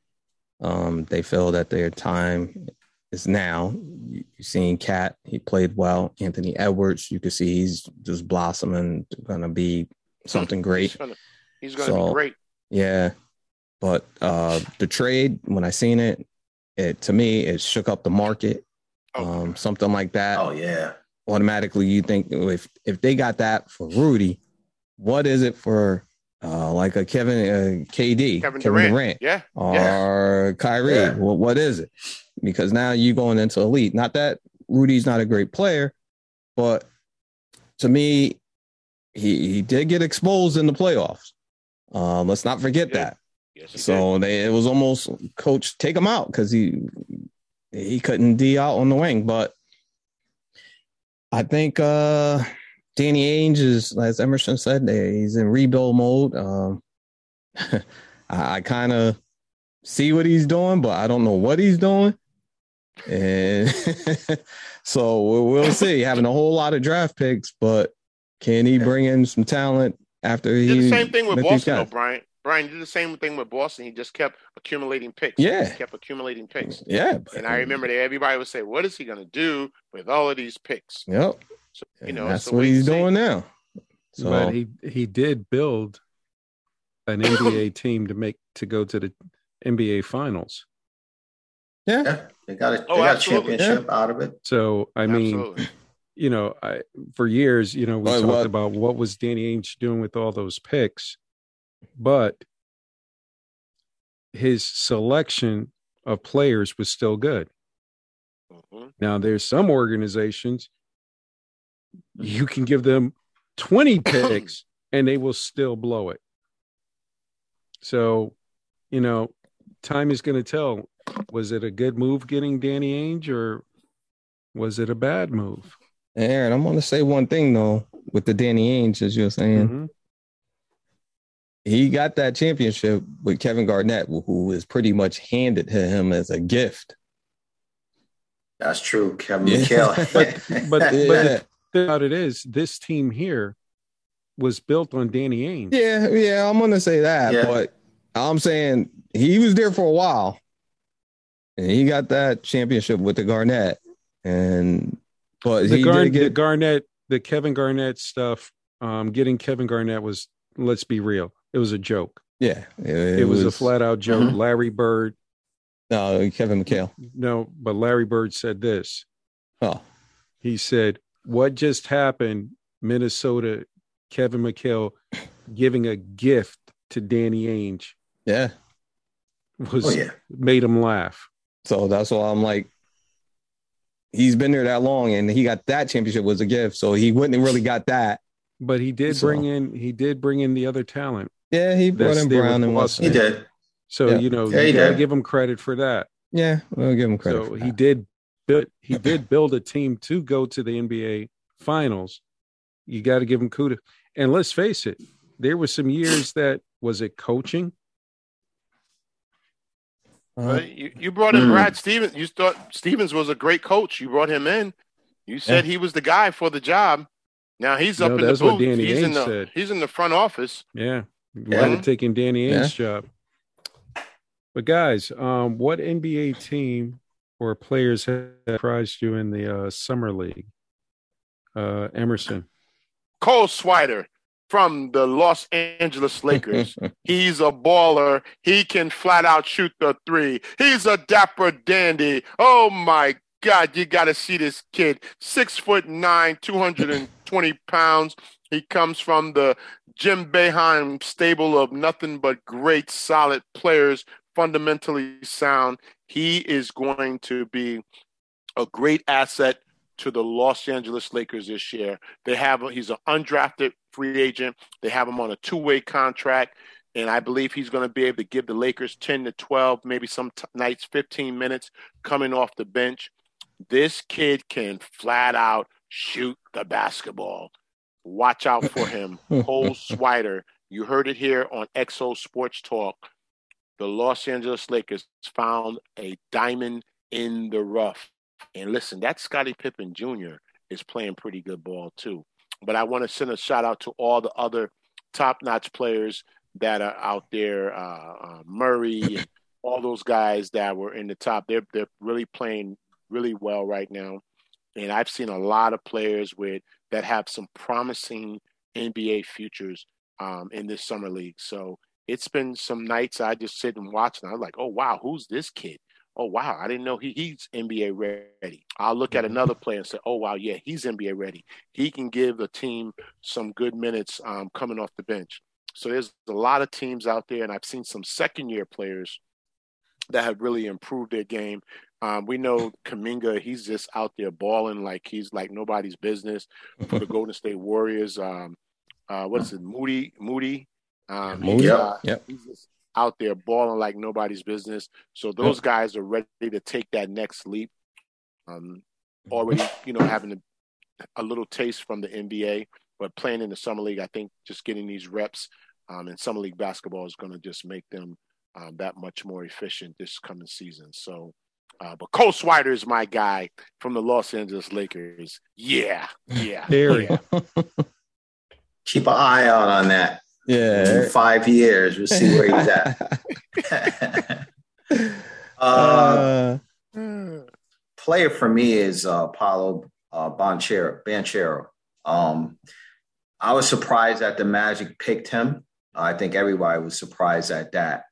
[0.61, 2.69] Um, they feel that their time
[3.13, 3.75] is now.
[4.09, 6.15] You- You've seen KAT, he played well.
[6.21, 9.89] Anthony Edwards, you can see he's just blossoming, going to be
[10.27, 10.91] something great.
[10.91, 11.15] He's gonna,
[11.61, 12.35] he's gonna So- be great.
[12.71, 13.11] Yeah.
[13.81, 16.27] But uh the trade, when I seen it,
[16.79, 18.65] it to me it shook up the market.
[19.15, 19.43] Oh.
[19.43, 20.39] Um, something like that.
[20.39, 20.93] Oh yeah,
[21.29, 24.41] Automatically you think if if they got that for Rudy,
[24.97, 26.05] what is it for
[26.43, 28.91] uh, like a Kevin uh, KD, Kevin, Kevin Durant.
[28.93, 29.43] Durant, Yeah.
[29.55, 30.95] or Kyrie.
[30.95, 31.15] Yeah.
[31.17, 31.91] Well, what is it?
[32.43, 33.95] Because now you going into elite.
[33.95, 35.95] Not that Rudy's not a great player,
[36.57, 36.85] but
[37.79, 38.39] to me,
[39.15, 41.33] he he did get exposed in the playoffs.
[41.95, 43.17] Uh, let's not forget that.
[43.55, 46.83] Yes, So they it was almost coach take him out because he
[47.73, 49.25] he couldn't D out on the wing.
[49.25, 49.55] But
[51.33, 52.43] I think uh
[52.97, 56.35] Danny Ainge is, as Emerson said, he's in rebuild mode.
[56.35, 56.83] Um,
[58.29, 59.21] I, I kind of
[59.85, 62.17] see what he's doing, but I don't know what he's doing.
[63.09, 63.69] And
[64.83, 66.01] so we'll, we'll see.
[66.01, 67.93] Having a whole lot of draft picks, but
[68.41, 71.85] can he bring in some talent after he Did the same thing with Boston, though,
[71.85, 72.23] Brian.
[72.43, 73.87] Brian did the same thing with Boston.
[73.87, 75.35] He just kept accumulating picks.
[75.37, 75.69] Yeah.
[75.69, 76.83] He kept accumulating picks.
[76.87, 80.09] Yeah, And I remember that everybody would say, "What is he going to do with
[80.09, 81.43] all of these picks?" Yep.
[81.77, 83.01] So, you And know, that's so what he's and see.
[83.01, 83.45] doing now.
[84.13, 86.01] So but he he did build
[87.07, 89.13] an NBA team to make to go to the
[89.65, 90.65] NBA finals.
[91.87, 93.59] yeah, Yeah, they got a, they Oh, got a absolutely.
[93.59, 94.41] championship out of it.
[94.45, 95.69] So I mean, Absolutely.
[96.15, 96.81] you know, I
[97.15, 100.17] for years, you know, we But talked what- about what was Danny Ainge doing with
[100.17, 101.19] all those picks,
[101.99, 102.43] but
[104.33, 105.73] his selection
[106.07, 107.51] of players was still good.
[108.51, 108.93] Mhm.
[109.01, 110.71] Now there's some organizations
[112.19, 113.13] you can give them
[113.57, 116.21] 20 picks and they will still blow it.
[117.81, 118.35] So,
[118.91, 119.31] you know,
[119.83, 120.89] time is going to tell.
[121.31, 123.65] Was it a good move getting Danny Ainge or
[124.55, 125.77] was it a bad move?
[126.17, 129.69] Aaron, I'm going to say one thing though with the Danny Ainge, as you're saying,
[129.69, 129.89] Mhm.
[131.65, 136.31] he got that championship with Kevin Garnett, who was pretty much handed to him as
[136.31, 136.97] a gift.
[138.59, 139.59] That's true, Kevin Yeah.
[139.59, 140.71] McHale.
[140.71, 141.47] But- but- Yeah, thing
[141.77, 143.57] about it is this team here
[144.39, 145.73] was built on Danny Ainge.
[145.73, 146.49] yeah, yeah.
[146.49, 147.45] I'm going to say that, Yeah.
[147.47, 147.77] but
[148.15, 150.39] I'm saying he was there for a while,
[151.57, 153.79] and he got that championship with the Garnett,
[154.25, 154.99] and
[155.43, 159.67] but The, he Gar- did the get Garnett, the Kevin Garnett stuff, um, getting Kevin
[159.67, 162.21] Garnett was, let's be real, it was a joke.
[162.41, 164.23] yeah, it, It, was, a flat out joke.
[164.31, 164.37] Mhm.
[164.37, 165.15] Larry Bird,
[165.91, 166.91] no Kevin McHale.
[167.15, 169.07] no, but Larry Bird said this.
[169.63, 169.81] Oh,
[170.41, 172.51] He said, What just happened?
[172.81, 173.67] Minnesota,
[174.11, 174.93] Kevin McHale
[175.53, 176.59] giving a gift
[176.91, 178.51] to Danny Ainge yeah.
[179.73, 181.29] was oh yeah, made him laugh.
[181.65, 182.71] So that's why I'm like,
[184.13, 186.77] he's been there that long, and he got that championship was a gift.
[186.77, 188.21] So he wouldn't have really got that.
[188.61, 191.31] But he did So- bring in he did bring in the other talent.
[191.51, 193.05] Yeah, he brought That's in Brown and Boston.
[193.07, 193.47] he did.
[193.89, 194.19] So Yeah.
[194.19, 194.99] you know Yeah, you gotta did.
[194.99, 196.09] give him credit for that.
[196.33, 197.45] Yeah, we'll give him credit.
[197.45, 197.77] So for he that.
[197.77, 198.07] did
[198.47, 201.29] build he did build a team to go to the NBA
[201.59, 202.21] finals.
[202.87, 203.79] You got to give him kudos.
[204.17, 205.01] And let's face it,
[205.39, 207.73] there were some years that was it coaching.
[210.39, 211.51] Uh, you, you brought in Mm.
[211.53, 212.15] Brad Stevens.
[212.15, 214.01] You thought Stevens was a great coach.
[214.01, 214.75] You brought him in.
[215.27, 217.07] You said he was the guy for the job.
[217.59, 218.69] Now he's up No, in the that's what booth.
[218.69, 219.51] Danny he's in Ainge the said.
[219.55, 220.65] he's in the front office.
[220.75, 221.03] Yeah,
[221.35, 221.61] Yeah.
[221.63, 222.61] might have taken Danny Yeah.
[222.61, 223.07] Ainge's job.
[224.55, 227.01] But guys, um, what NBA team
[227.39, 230.47] or players have surprised you in the uh, summer league?
[231.55, 232.47] Uh, Emerson.
[233.21, 234.07] Cole Swider
[234.49, 236.77] from the Los Angeles Lakers.
[237.05, 238.23] He's a baller.
[238.43, 240.41] He can flat out shoot the three.
[240.59, 242.25] He's a dapper dandy.
[242.39, 245.01] Oh my God, you got to see this kid.
[245.21, 248.17] Six foot nine, 220 pounds.
[248.51, 249.57] He comes from the
[249.95, 254.05] Jim Boeheim stable of nothing but great, solid players,
[254.37, 255.81] fundamentally sound.
[256.07, 257.83] He is going to be
[258.57, 259.59] a great asset
[259.99, 261.99] to the Los Angeles Lakers this year.
[262.25, 264.57] They have he's an undrafted free agent.
[264.83, 266.57] They have him on a two-way contract,
[266.95, 269.81] and I believe he's going to be able to give the Lakers 10 to 12,
[269.85, 271.71] maybe some t- nights 15 minutes
[272.03, 273.11] coming off the bench.
[273.71, 277.51] This kid can flat out shoot the basketball.
[278.05, 279.19] Watch out for him.
[279.29, 280.43] Cole Swider.
[280.69, 282.97] You heard it here on XO Sports Talk.
[283.79, 288.11] The Los Angeles Lakers found a diamond in the rough.
[288.55, 290.37] And listen, that Scottie Pippen Jr.
[290.71, 292.25] is playing pretty good ball too.
[292.65, 294.71] But I want to send a shout out to all the other
[295.13, 296.25] top notch players
[296.61, 299.19] that are out there, uh, uh, Murray,
[299.63, 301.45] all those guys that were in the top.
[301.49, 302.77] They're they're really playing
[303.11, 304.21] really well right now,
[304.75, 306.63] and I've seen a lot of players with
[306.93, 308.41] that have some promising
[308.75, 309.87] NBA futures
[310.19, 311.35] um, in this summer league.
[311.39, 314.99] So it's been some nights I just sit and watch, and I'm like, oh wow,
[315.03, 315.79] who's this kid?
[316.17, 318.65] oh wow, I didn't know he, he's NBA ready.
[318.79, 321.45] I'll look at another player and say, oh wow, yeah, he's NBA ready.
[321.73, 325.43] He can give the team some good minutes um, coming off the bench.
[325.75, 329.21] So there's a lot of teams out there, and I've seen some second year players
[330.11, 331.61] that have really improved their game.
[332.01, 336.47] Um, we know Kuminga, he's just out there balling like he's like nobody's business
[336.89, 338.19] for the Golden State Warriors.
[338.19, 338.55] Um,
[339.09, 340.13] uh, what is it, Moody?
[340.19, 340.67] Moody.
[341.09, 342.23] Um, Moody, he's, uh, yep.
[342.27, 344.89] he's just out there balling like nobody's business.
[345.15, 347.71] So those guys are ready to take that next leap.
[348.49, 348.83] Um,
[349.31, 352.67] already, you know, having a, a little taste from the NBA,
[352.99, 355.49] but playing in the summer league, I think just getting these reps
[355.89, 358.17] um, in summer league basketball is going to just make them
[358.55, 360.89] um, that much more efficient this coming season.
[360.93, 361.35] So,
[361.81, 363.51] uh, but Cole Swider is my guy
[363.81, 365.41] from the Los Angeles Lakers.
[365.57, 367.03] Yeah, yeah, There.
[367.03, 367.19] yeah.
[368.87, 370.21] Keep an eye out on that.
[370.49, 371.09] In Yeah.
[371.09, 374.49] five years, we'll see where he's at.
[375.59, 376.59] uh,
[376.97, 377.39] Uh,
[377.97, 381.01] player for me is uh, Paolo uh, Banchero.
[381.07, 381.67] Banchero.
[382.05, 382.59] Um,
[383.41, 385.65] I was surprised that the Magic picked him.
[385.95, 388.05] I think everybody was surprised at that.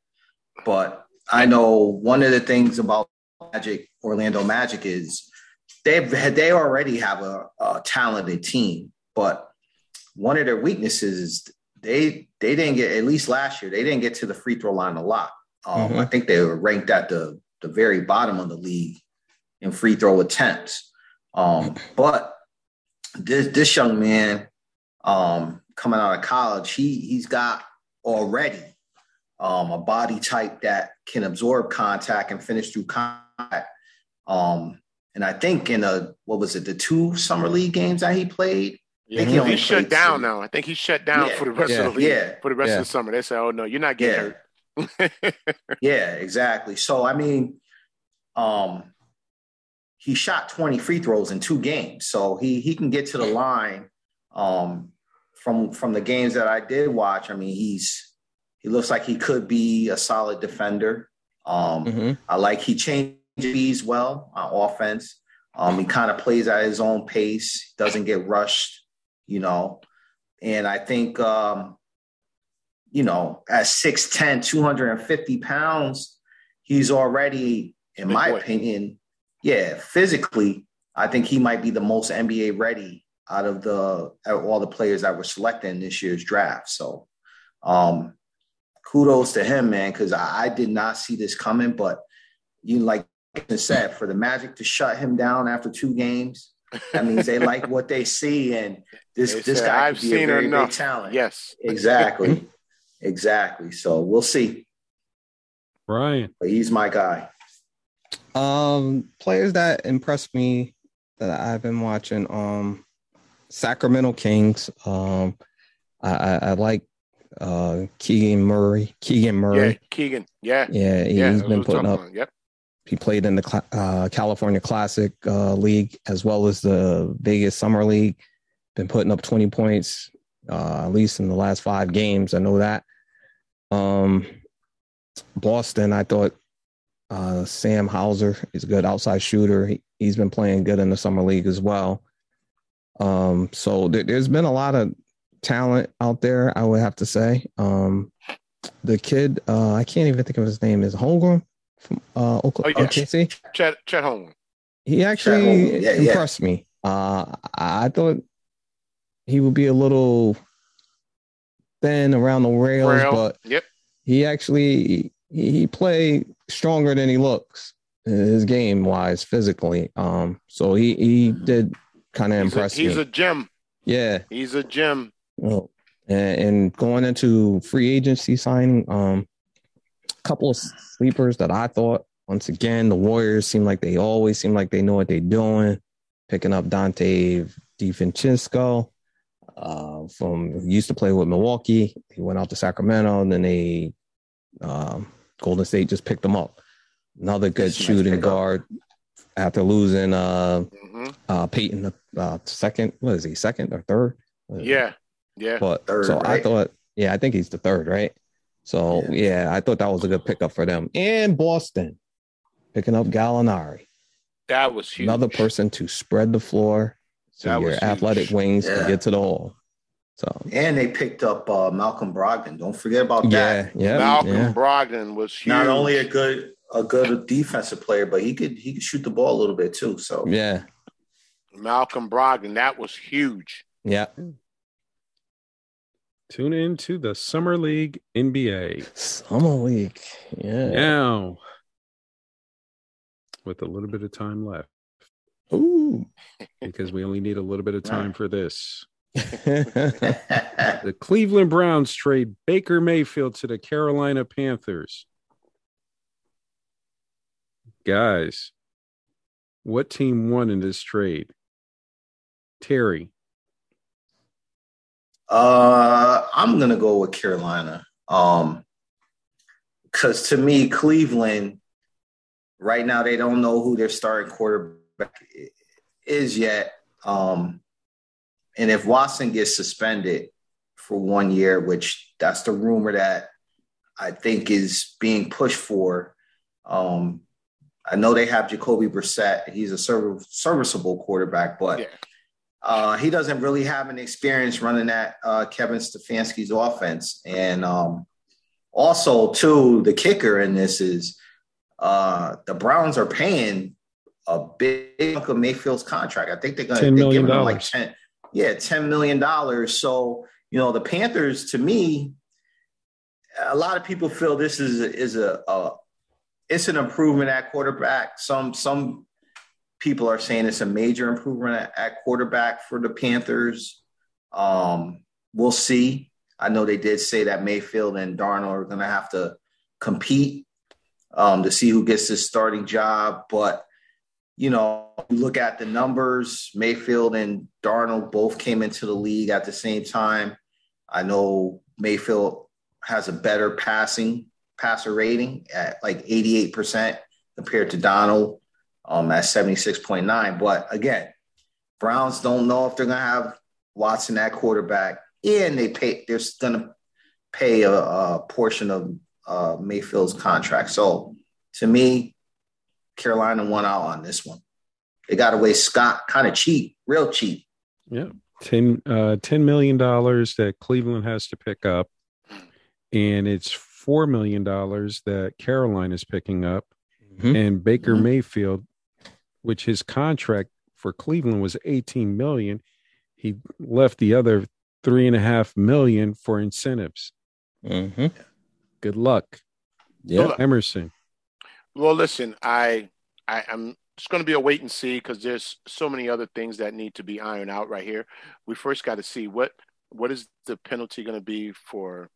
[0.64, 3.08] But I know one of the things about
[3.52, 5.30] Magic, Orlando Magic, is
[5.84, 9.48] they've they already have a, a talented team, but
[10.16, 11.53] one of their weaknesses is
[11.84, 14.72] they they didn't get at least last year they didn't get to the free throw
[14.72, 15.30] line a lot.
[15.66, 15.98] Um, Mhm.
[15.98, 18.98] I think they were ranked at the the very bottom of the league
[19.60, 20.90] in free throw attempts.
[21.34, 22.34] Um, but
[23.14, 24.48] this this young man
[25.04, 27.64] um, coming out of college, he he's got
[28.04, 28.62] already
[29.40, 33.68] um, a body type that can absorb contact and finish through contact.
[34.26, 34.80] Um,
[35.14, 38.24] and I think in a what was it the two summer league games that he
[38.24, 38.78] played?
[39.06, 40.22] Yeah, think he he shut down two.
[40.22, 40.40] now.
[40.40, 42.08] I think he's shut down Yeah, for the rest yeah, of the league.
[42.08, 42.74] yeah, for the rest yeah.
[42.76, 43.12] of the summer.
[43.12, 44.34] They say, "Oh no, you're not getting
[44.76, 45.34] hurt."
[45.80, 46.76] Yeah, exactly.
[46.76, 47.60] So I mean,
[48.36, 48.84] um,
[49.98, 53.26] he shot 20 free throws in two games, so he he can get to the
[53.26, 53.90] line.
[54.34, 54.90] Um,
[55.34, 58.12] from from the games that I did watch, I mean, he's
[58.58, 61.10] he looks like he could be a solid defender.
[61.44, 62.18] Um, mhm.
[62.26, 65.20] I like he changes well on offense.
[65.54, 68.83] Um, he kind of plays at his own pace, doesn't get rushed,
[69.26, 69.80] you know.
[70.42, 71.76] And I think, um,
[72.90, 76.18] you know, at 6'10, 250 pounds,
[76.62, 78.38] he's already, in Big my boy.
[78.38, 78.98] opinion,
[79.42, 84.38] yeah, physically, I think he might be the most NBA ready out of the out
[84.38, 86.68] of all the players that were selected in this year's draft.
[86.68, 87.06] So,
[87.62, 88.14] um,
[88.86, 91.72] kudos to him, man, because I, I did not see this coming.
[91.72, 92.00] But
[92.62, 93.06] you like
[93.50, 96.53] I said, for the Magic to shut him down after two games,
[96.92, 98.82] that means they like what they see, and
[99.14, 101.14] this They this said, guy "I've could be a seen very enough." big talent.
[101.14, 101.54] Yes.
[101.60, 102.46] exactly,
[103.00, 103.70] exactly.
[103.72, 104.66] So we'll see.
[105.86, 106.34] Brian.
[106.40, 107.28] But he's my guy.
[108.34, 110.74] Um, players that impressed me
[111.18, 112.26] that I've been watching.
[112.30, 112.84] Um,
[113.50, 114.70] Sacramento Kings.
[114.84, 115.36] Um,
[116.02, 116.82] I, I, I like
[117.40, 118.94] uh Keegan Murray.
[119.00, 119.56] Keegan Murray.
[119.56, 119.80] Yeah, Murray.
[119.90, 120.26] Keegan.
[120.42, 120.66] Yeah.
[120.70, 121.26] Yeah, he, yeah.
[121.26, 122.00] has that's been putting up.
[122.00, 122.14] about.
[122.14, 122.30] Yep.
[122.86, 127.84] He played in the uh, California Classic uh, League as well as the Vegas Summer
[127.84, 128.16] League.
[128.76, 130.10] Been putting up twenty points
[130.48, 132.34] uh, at least in the last five games.
[132.34, 132.84] I know that.
[133.70, 134.26] Um,
[135.36, 136.36] Boston, I thought
[137.10, 139.66] uh, Sam Hauser is a good outside shooter.
[139.66, 142.02] He, he's been playing good in the summer league as well.
[143.00, 144.94] Um, so there, there's been a lot of
[145.42, 146.56] talent out there.
[146.58, 147.46] I would have to say.
[147.58, 148.12] Um,
[148.82, 150.82] the kid, uh, I can't even think of his name.
[150.82, 151.42] Is Holmgren
[151.84, 152.74] from uh, Oklahoma?
[152.76, 152.86] Oh, yeah.
[152.88, 153.36] OKC?
[153.54, 154.32] Chet Chet Holmgren.
[154.84, 156.08] He actually Holmgren, yeah, yeah.
[156.10, 156.66] impressed me.
[156.82, 157.24] Uh,
[157.56, 158.22] I I thought
[159.26, 160.36] he would be a little
[161.82, 163.12] thin around the rails, Frail.
[163.12, 163.64] but Yep.
[164.04, 167.72] he actually he, he played stronger than he looks
[168.04, 171.74] his game wise physically um so he he did
[172.12, 173.48] kind of He's, a, impress he's me a gem.
[173.86, 175.10] yeah He's a gem.
[175.38, 175.70] well,
[176.06, 179.26] and, and going into free agency signing um a
[180.24, 184.54] couple of sleepers that i thought once again the warriors seem like they always seem
[184.54, 185.78] like they know what they're doing
[186.28, 187.50] picking up Donte
[187.80, 188.88] DiFrancesco
[189.56, 191.94] uh, from used to play with Milwaukee.
[192.12, 193.92] He went out to Sacramento, and then they
[194.60, 195.06] um,
[195.40, 196.60] Golden State just picked him up.
[197.20, 198.30] Another good That's nice shooting pickup.
[198.30, 198.64] guard
[199.36, 202.92] after losing uh, hmm uh, Payton the uh, second.
[203.00, 203.34] What is he?
[203.34, 204.16] Second or third?
[204.46, 204.72] What is he?
[204.72, 204.92] Yeah.
[205.36, 205.58] Yeah.
[205.58, 208.12] But Third, so I thought, yeah, I think he's the third, right?
[208.64, 209.48] So yeah.
[209.52, 210.90] I thought that was a good pickup for them.
[210.94, 211.98] And Boston
[212.74, 213.86] picking up Gallinari,
[214.48, 215.06] That was huge.
[215.06, 216.98] another person to spread the floor
[217.32, 217.82] so That your was huge.
[217.82, 218.78] athletic wings Yeah.
[218.78, 219.54] can get to the hole.
[220.16, 222.58] So And they picked up uh, Malcolm Brogdon.
[222.58, 223.72] Don't forget about yeah, that.
[223.76, 224.52] yeah, Malcolm yeah.
[224.52, 225.48] Brogdon was huge.
[225.48, 229.10] Not only a good a good defensive player, but he could he could shoot the
[229.10, 229.98] ball a little bit too.
[229.98, 230.62] So Yeah,
[231.56, 233.64] Malcolm Brogdon, that was huge.
[233.84, 234.06] yeah.
[236.34, 238.98] Tune in to the Summer League NBA.
[238.98, 240.00] Summer League.
[240.36, 240.70] Yeah.
[240.70, 241.38] Now,
[243.44, 244.68] with a little bit of time left,
[245.52, 246.04] Ooh.
[246.60, 248.84] because we only need a little bit of time for this.
[249.14, 250.18] the
[250.82, 255.06] The Cleveland Browns trade Baker Mayfield to the Carolina Panthers.
[257.86, 258.50] Guys,
[259.62, 261.28] what team won in this trade?
[262.60, 263.13] Terry.
[265.34, 267.84] Uh, I'm gonna go with Carolina.
[268.06, 268.64] Um,
[269.82, 271.58] because to me, Cleveland
[272.60, 275.12] right now they don't know who their starting quarterback
[276.06, 276.72] is yet.
[277.04, 277.60] Um,
[278.56, 280.28] and if Watson gets suspended
[280.76, 283.30] for one year, which that's the rumor that
[283.98, 286.14] I think is being pushed for,
[286.64, 287.22] um,
[287.84, 289.52] I know they have Jacoby Brissett.
[289.52, 291.86] He's a serv- serviceable quarterback, but Yeah.
[292.64, 297.20] Uh, he doesn't really have an experience running that uh, Kevin Stefanski's offense.
[297.26, 298.06] And um,
[298.72, 301.18] also, too, the kicker in this is
[301.78, 303.76] uh, the Browns are paying
[304.26, 306.30] a big chunk of Mayfield's contract.
[306.30, 307.94] I think they're going to give him like ten,
[308.32, 309.78] yeah, ten million dollars.
[309.78, 312.14] So you know, the Panthers, to me,
[313.38, 315.72] a lot of people feel this is is a, a
[316.48, 318.18] it's an improvement at quarterback.
[318.18, 319.04] Some some
[319.84, 323.82] people are saying it's a major improvement at, at quarterback for the Panthers.
[324.32, 325.02] Um,
[325.34, 326.10] we'll see.
[326.38, 329.36] I know they did say that Mayfield and Darnold are going to have to
[329.80, 330.46] compete
[331.12, 333.24] um, to see who gets this starting job.
[333.28, 333.66] But
[334.38, 336.50] you know, you look at the numbers.
[336.54, 340.34] Mayfield and Darnold both came into the league at the same time.
[340.88, 342.46] I know Mayfield
[342.82, 344.26] has a better passing
[344.58, 346.98] passer rating at like 88%
[347.36, 348.40] compared to Darnold
[348.84, 350.38] um, at 76.9.
[350.38, 351.08] But again,
[351.80, 353.38] Browns don't know if they're going to have
[353.74, 356.04] Watson at quarterback, and they pay.
[356.06, 356.74] They're going to
[357.32, 358.94] pay a, a portion of
[359.26, 360.70] uh, Mayfield's contract.
[360.70, 361.16] So
[361.54, 362.14] to me,
[362.96, 364.38] Carolina won out on this one.
[365.08, 367.44] They got away Scott kind of cheap, real cheap.
[367.90, 368.08] Yeah.
[368.42, 371.88] 10, uh, $10 million that Cleveland has to pick up.
[372.92, 376.64] And it's $4 million that Carolina is picking up.
[377.18, 377.46] Mhm.
[377.46, 378.02] And Baker Mhm.
[378.02, 378.66] Mayfield,
[379.44, 382.62] which his contract for Cleveland was 18 million,
[383.14, 384.46] he left the other
[384.82, 387.12] three and a half million for incentives.
[387.62, 388.10] Mhm.
[388.80, 389.40] Good luck,
[390.02, 390.26] Yeah.
[390.26, 390.92] Look, Emerson.
[391.74, 392.88] Well, listen, I,
[393.28, 396.26] I I'm it's going to be a wait and see because there's so many other
[396.34, 398.06] things that need to be ironed out right here.
[398.46, 399.52] We first got to see what
[399.90, 402.10] what is the penalty going to be for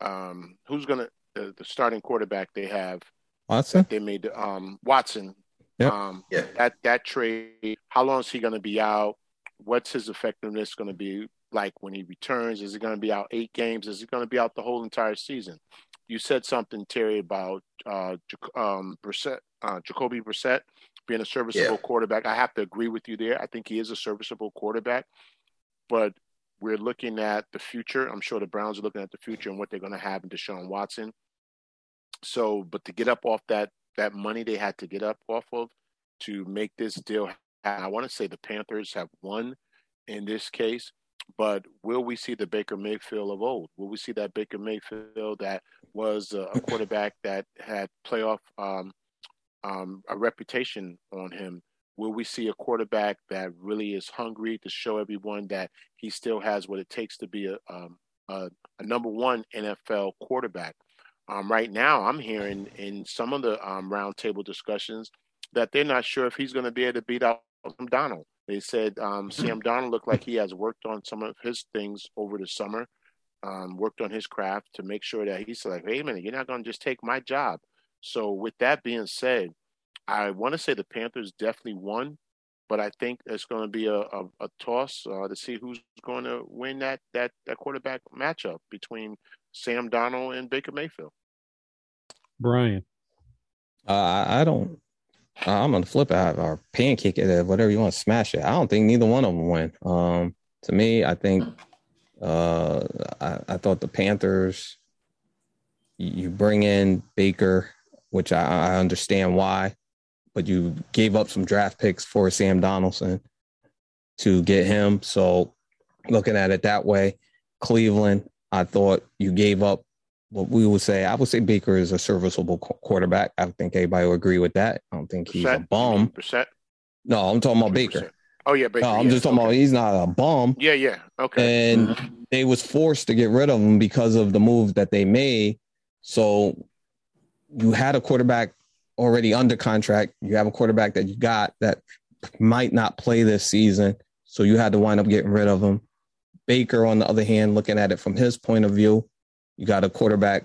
[0.00, 3.02] um who's going to the, the starting quarterback they have
[3.48, 3.86] Watson.
[3.90, 5.34] they made um Watson.
[5.80, 5.92] Yep.
[5.92, 6.46] Um, Yeah.
[6.56, 7.78] that that trade.
[7.88, 9.16] How long is he going to be out?
[9.58, 12.62] What's his effectiveness going to be like when he returns?
[12.62, 13.88] Is he going to be out eight games?
[13.88, 15.58] Is he going to be out the whole entire season?
[16.06, 18.16] You said something, Terry, about uh,
[18.56, 20.60] um, Brissett, uh, Jacoby Brissett
[21.06, 21.80] being a serviceable Yeah.
[21.82, 22.26] quarterback.
[22.26, 23.40] I have to agree with you there.
[23.40, 25.06] I think he is a serviceable quarterback,
[25.88, 26.14] but
[26.60, 28.06] we're looking at the future.
[28.06, 30.24] I'm sure the Browns are looking at the future and what they're going to have
[30.24, 31.12] in Deshaun Watson.
[32.22, 35.44] So, but to get up off that that money they had to get up off
[35.52, 35.68] of
[36.20, 37.30] to make this deal,
[37.64, 39.54] I want to say the Panthers have won
[40.06, 40.92] in this case.
[41.38, 43.70] But will we see the Baker Mayfield of old?
[43.76, 45.62] Will we see that Baker Mayfield that
[45.92, 48.90] was a, a quarterback that had playoff um,
[49.62, 51.62] um, a reputation on him?
[51.96, 56.40] Will we see a quarterback that really is hungry to show everyone that he still
[56.40, 60.74] has what it takes to be a, um, a, a number one NFL quarterback?
[61.30, 65.12] Um, right now, I'm hearing in some of the um, roundtable discussions
[65.52, 68.24] that they're not sure if he's going to be able to beat out Sam Darnold.
[68.48, 72.04] They said um, Sam Darnold looked like he has worked on some of his things
[72.16, 72.88] over the summer,
[73.44, 76.48] um, worked on his craft to make sure that he's like, hey, man, you're not
[76.48, 77.60] going to just take my job.
[78.00, 79.50] So, with that being said,
[80.08, 82.18] I want to say the Panthers definitely won,
[82.68, 85.80] but I think it's going to be a, a, a toss uh, to see who's
[86.02, 89.14] going to win that, that, that quarterback matchup between
[89.52, 91.12] Sam Darnold and Baker Mayfield.
[92.40, 92.84] Brian.
[93.86, 94.78] Uh, I don't.
[95.46, 98.42] I'm gonna flip it or pancake it, whatever you want smash it.
[98.42, 99.72] I don't think neither one of them win.
[99.82, 101.44] Um, to me, I think
[102.20, 102.82] uh,
[103.20, 104.76] I, I thought the Panthers.
[105.98, 107.70] You bring in Baker,
[108.08, 109.74] which I, I understand why,
[110.34, 113.20] but you gave up some draft picks for Sam Donaldson
[114.18, 115.02] to get him.
[115.02, 115.52] So,
[116.08, 117.18] looking at it that way,
[117.60, 119.82] Cleveland, I thought you gave up
[120.30, 121.04] what we would say.
[121.04, 123.32] I would say Baker is a serviceable qu- quarterback.
[123.36, 124.82] I think everybody would agree with that.
[124.90, 126.08] I don't think he's a bum.
[126.08, 126.46] Brissett?
[127.04, 128.10] No, I'm talking about Baker.
[128.46, 128.86] Oh yeah, Baker.
[128.86, 129.46] No, I'm yeah, just talking okay.
[129.46, 130.56] about he's not a bum.
[130.58, 130.98] Yeah, yeah.
[131.18, 131.72] Okay.
[131.72, 132.14] And mm-hmm.
[132.30, 135.58] they was forced to get rid of him because of the move that they made.
[136.02, 136.66] So
[137.56, 138.52] you had a quarterback
[138.96, 140.14] already under contract.
[140.20, 141.80] You have a quarterback that you got that
[142.38, 143.96] might not play this season.
[144.24, 145.80] So you had to wind up getting rid of him.
[146.46, 149.08] Baker, on the other hand, looking at it from his point of view,
[149.60, 150.44] you got a quarterback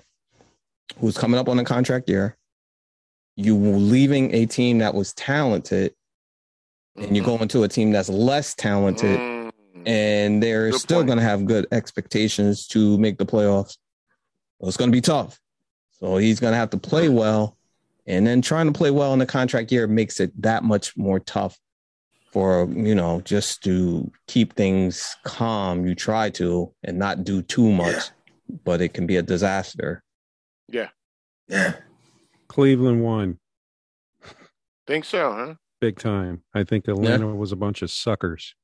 [0.99, 2.35] who's coming up on a contract year.
[3.37, 5.93] You leaving a team that was talented
[6.97, 7.25] and you Mhm.
[7.25, 9.51] go into a team that's less talented Mm.
[9.85, 13.77] and they're Good still going to have good expectations to make the playoffs.
[14.59, 15.39] Well, it's going to be tough.
[15.97, 17.57] So he's going to have to play well.
[18.05, 21.19] And then trying to play well in the contract year makes it that much more
[21.21, 21.57] tough
[22.31, 25.85] for, you know, just to keep things calm.
[25.87, 28.11] You try to and not do too much,
[28.63, 30.03] but it can be a disaster.
[30.67, 30.89] Yeah.
[31.47, 31.75] Yeah.
[32.47, 33.39] Cleveland won
[34.87, 35.53] Think so, huh?
[35.81, 36.43] big time.
[36.53, 38.55] I think Atlanta was a bunch of suckers.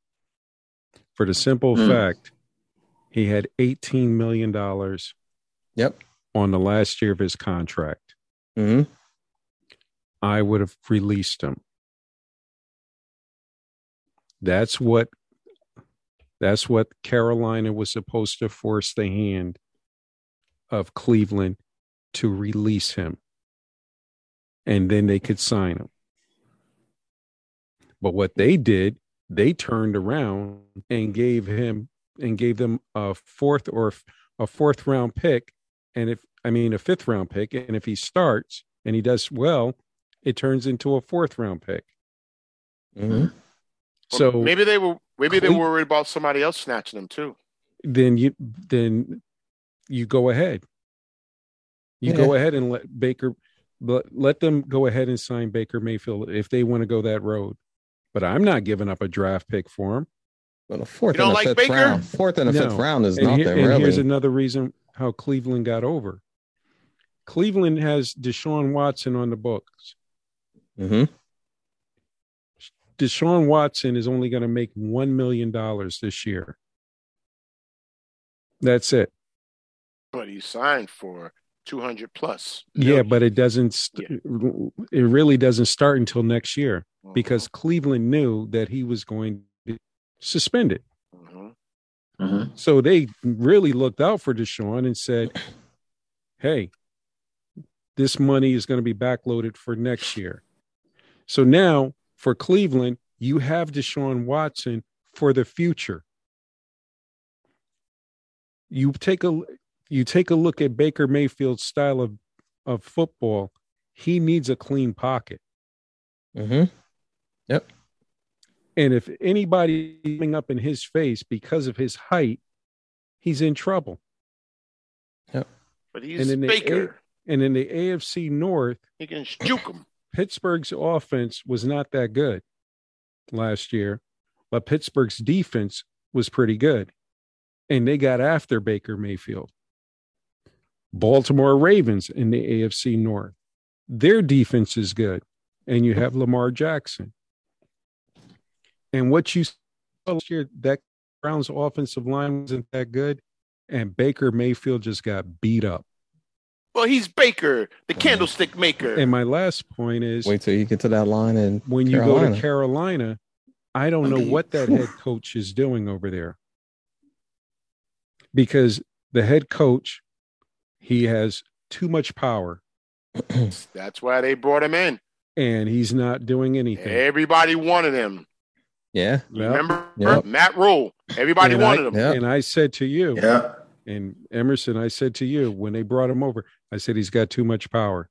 [1.14, 1.88] For the simple Hmm.
[1.88, 2.32] fact,
[3.12, 4.52] he had $18 million
[5.76, 6.04] Yep.
[6.36, 8.16] on the last year of his contract.
[8.56, 8.84] hmm
[10.24, 11.62] I would have released him.
[14.42, 15.10] That's what
[16.40, 19.58] that's what Carolina was supposed to force the hand
[20.72, 21.58] of Cleveland
[22.14, 23.18] to release him.
[24.66, 25.90] And then they could sign him.
[28.02, 28.98] But what they did,
[29.30, 33.94] they turned around and gave him and gave them a fourth or
[34.40, 35.54] a fourth round pick
[35.96, 39.32] and if I mean a fifth round pick and if he starts and he does
[39.32, 39.76] well,
[40.24, 41.86] it turns into a fourth round pick.
[42.98, 43.28] hmm
[44.10, 47.36] So Well, maybe they were maybe they were worried about somebody else snatching them too.
[47.84, 49.22] then you then
[49.92, 50.64] you go ahead.
[52.00, 53.36] You go ahead and let Baker
[53.80, 57.22] let, let them go ahead and sign Baker Mayfield if they want to go that
[57.22, 57.58] road.
[58.14, 60.08] But I'm not giving up a draft pick for him.
[60.68, 61.74] But a fourth You don't and a like fifth Baker?
[61.74, 63.82] round, fourth and a fifth round is And, he- nothing and really.
[63.82, 66.22] here's another reason how Cleveland got over.
[67.26, 69.96] Cleveland has Deshaun Watson on the books.
[70.78, 71.04] hmm
[72.98, 75.52] Deshaun Watson is only going to make $1 million
[76.02, 76.58] this year.
[78.62, 79.12] That's it.
[80.12, 81.34] But he signed for
[81.66, 82.64] two hundred plus.
[82.74, 84.10] Yeah, but it doesn't, st-
[84.92, 87.14] it really doesn't start until next year Mhm.
[87.14, 89.78] because Cleveland knew that he was going to
[90.20, 90.84] suspend it.
[91.16, 91.56] Mhm.
[92.20, 95.32] hmm So they really looked out for Deshaun and said,
[96.40, 96.72] hey,
[97.96, 100.44] this money is going to be backloaded for next year.
[101.28, 104.84] So now for Cleveland, you have Deshaun Watson
[105.14, 106.04] for the future.
[108.70, 109.42] You take a
[109.92, 112.14] you take a look at Baker Mayfield's style of,
[112.66, 113.52] of football.
[113.94, 115.42] He needs a clean pocket.
[116.36, 116.64] hmm
[118.78, 122.40] And if anybody coming up in his face because of his height,
[123.20, 124.00] he's in trouble.
[125.34, 125.48] Yep.
[125.94, 126.96] But he's And then they Baker.
[127.28, 129.86] And in the AFC North, He can juke him.
[130.14, 132.42] Pittsburgh's offense was not that good
[133.34, 134.00] last year,
[134.50, 135.84] but Pittsburgh's defense
[136.14, 136.94] was pretty good.
[137.70, 139.52] And they got after Baker Mayfield.
[140.94, 143.34] Baltimore Ravens in the AFC North.
[143.88, 145.24] Their defense is good.
[145.68, 147.14] And you have Lamar Jackson.
[148.92, 149.54] And what you saw
[150.08, 150.80] last year, that
[151.22, 153.22] Browns offensive line wasn't that good.
[153.70, 155.86] And Baker Mayfield just got beat up.
[156.74, 158.96] Well, he's Baker, the candlestick maker.
[158.96, 161.98] And my last point is Wait till you get to that line and when you
[161.98, 163.20] go to Carolina,
[163.76, 166.38] I don't know what that head coach is doing over there.
[168.34, 168.82] Because
[169.12, 170.02] the head coach,
[170.82, 172.62] he has too much power
[173.74, 175.00] That's why they brought him in.
[175.38, 176.88] and he's not doing anything.
[176.92, 178.26] Everybody wanted him.
[178.94, 179.52] yeah, Yep.
[179.52, 180.26] Remember Yep.
[180.26, 180.94] Matt Rhule?
[181.18, 181.96] Everybody And I- wanted him.
[181.96, 182.12] yeah.
[182.14, 183.54] And I said to you, Yeah.
[183.86, 187.30] and Emerson, I said to you when they brought him over, I said he's got
[187.30, 188.10] too much power.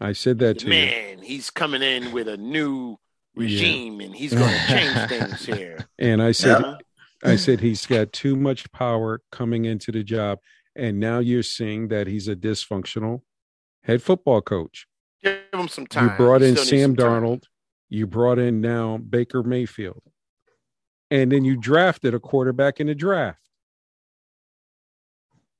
[0.00, 0.70] I said that to you.
[0.70, 2.96] Man, he's coming in with a new
[3.36, 3.42] Yeah.
[3.42, 5.86] regime and he's going to change things here.
[5.98, 6.76] And I said, Yeah.
[7.22, 10.38] I said he's got too much power coming into the job.
[10.76, 13.22] And now you're seeing that he's a dysfunctional
[13.82, 14.86] head football coach.
[15.22, 16.10] Give him some time.
[16.10, 17.40] You brought in Sam some time.
[17.88, 20.02] You brought in now Baker Mayfield.
[21.10, 23.38] And then you drafted a quarterback in the draft.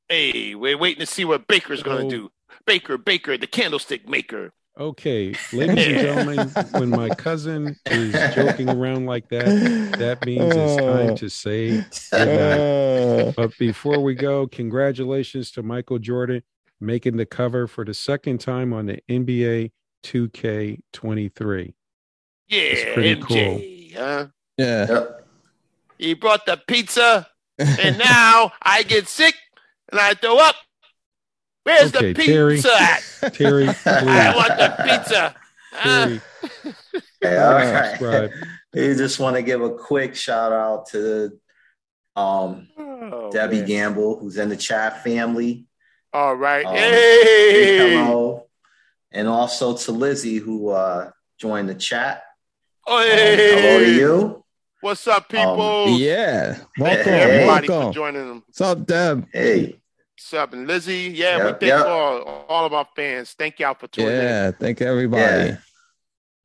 [0.09, 2.31] Hey, we're waiting to see what Baker's going to do.
[2.67, 4.53] Baker, Baker, the candlestick maker.
[4.79, 9.45] Okay, ladies and gentlemen, when my cousin is joking around like that,
[9.99, 16.43] that means it's time to say Uh, But before we go, congratulations to Michael Jordan
[16.81, 19.70] making the cover for the second time on the NBA
[20.03, 21.75] 2K23.
[22.49, 23.95] Yeah, it's pretty MJ.
[23.97, 24.27] huh?
[24.59, 24.87] Yeah.
[24.89, 25.29] Yep.
[25.99, 29.37] He brought the pizza, and now I get sick
[29.91, 30.57] and I throw up.
[31.65, 32.55] Where's Okay, the Terry.
[32.57, 33.35] pizza at?
[33.35, 35.35] Terry, I want the pizza.
[35.73, 36.07] Huh?
[36.07, 36.21] Terry,
[37.25, 38.31] Okay, all Uh, subscribe.
[38.75, 41.39] We just want to give a quick shout out to
[42.17, 43.67] um, Oh, Debbie man.
[43.67, 45.67] Gamble, who's in the chat family.
[46.12, 46.67] All right.
[46.67, 47.79] Um, hey.
[48.05, 48.47] Hello.
[49.12, 52.25] And also to Lizzie, who uh, joined the chat.
[52.85, 53.62] Oh, Um, hey.
[53.62, 54.45] hello to you.
[54.81, 55.89] What's up, people?
[55.91, 56.59] Yeah.
[56.77, 57.05] Welcome.
[57.05, 57.21] Hey.
[57.23, 57.93] Everybody for Welcome.
[57.93, 58.43] joining them.
[58.47, 59.29] What's up, Deb?
[59.33, 59.81] Hey,
[60.25, 60.55] What's up?
[60.55, 61.85] And Lizzie, yeah, we thank yep.
[61.85, 63.33] all, all of our fans.
[63.33, 64.22] Thank y'all for tuning in.
[64.22, 64.51] Yeah.
[64.53, 65.20] Thank everybody.
[65.51, 65.57] Yeah.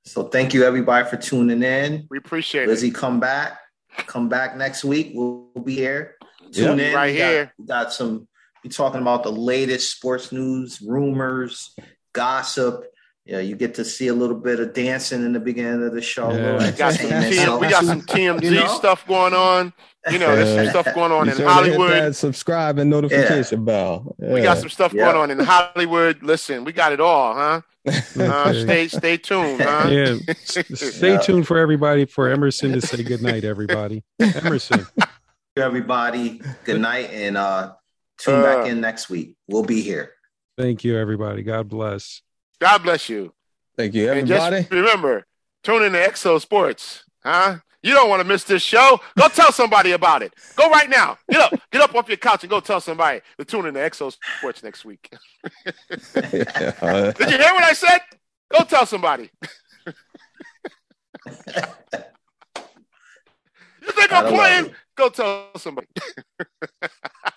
[0.04, 2.06] so thank you everybody for tuning in.
[2.10, 2.68] We appreciate it.
[2.68, 3.58] Lizzie, come back.
[4.06, 5.14] Come back next week.
[5.16, 6.16] We'll, we'll be here.
[6.52, 6.90] Tune Yep.
[6.90, 6.94] in.
[6.94, 7.54] Right We got- here.
[7.58, 8.28] we got some.
[8.66, 11.74] We talking about the latest sports news, rumors,
[12.12, 12.84] gossip.
[13.30, 16.02] Yeah, you get to see a little bit of dancing in the beginning of the
[16.02, 16.32] show.
[16.32, 16.54] Yeah.
[16.54, 16.78] little it.
[16.78, 17.10] Got some.
[17.12, 18.68] TM, we got some TMZ You know?
[18.68, 19.72] stuff going on.
[20.12, 21.92] You know, there's some stuff going on Be in sure to hit Hollywood.
[21.92, 24.16] that subscribe and notification bell.
[24.18, 25.06] We got some stuff Yeah.
[25.06, 26.24] going on in Hollywood.
[26.24, 27.62] Listen, we got it all, huh?
[28.20, 29.88] Uh, stay stay tuned, huh?
[29.92, 30.16] Yeah.
[30.44, 31.20] Stay Yeah.
[31.20, 34.04] tuned for everybody for Emerson to say goodnight, everybody.
[34.20, 34.88] Emerson.
[35.58, 36.42] everybody.
[36.66, 37.74] Good night, and uh,
[38.18, 39.36] tune Uh, back in next week.
[39.48, 40.14] We'll be here.
[40.58, 41.44] Thank you, everybody.
[41.44, 42.22] God bless.
[42.60, 43.34] God bless you.
[43.78, 44.56] Thank you, everybody.
[44.58, 45.26] And just remember,
[45.64, 47.58] tune in to XO Sports, huh?
[47.82, 49.00] You don't want to miss this show.
[49.18, 50.34] Go tell somebody about it.
[50.58, 51.18] Go right now.
[51.30, 51.54] Get up.
[51.72, 54.64] Get up off your couch and go tell somebody to tune in to XO Sports
[54.64, 55.10] next week.
[55.64, 55.76] Did
[56.26, 58.00] you hear what I said?
[58.52, 59.30] Go tell somebody.
[59.86, 59.94] you
[63.92, 64.76] think I'm playing?
[64.96, 65.88] Go tell somebody.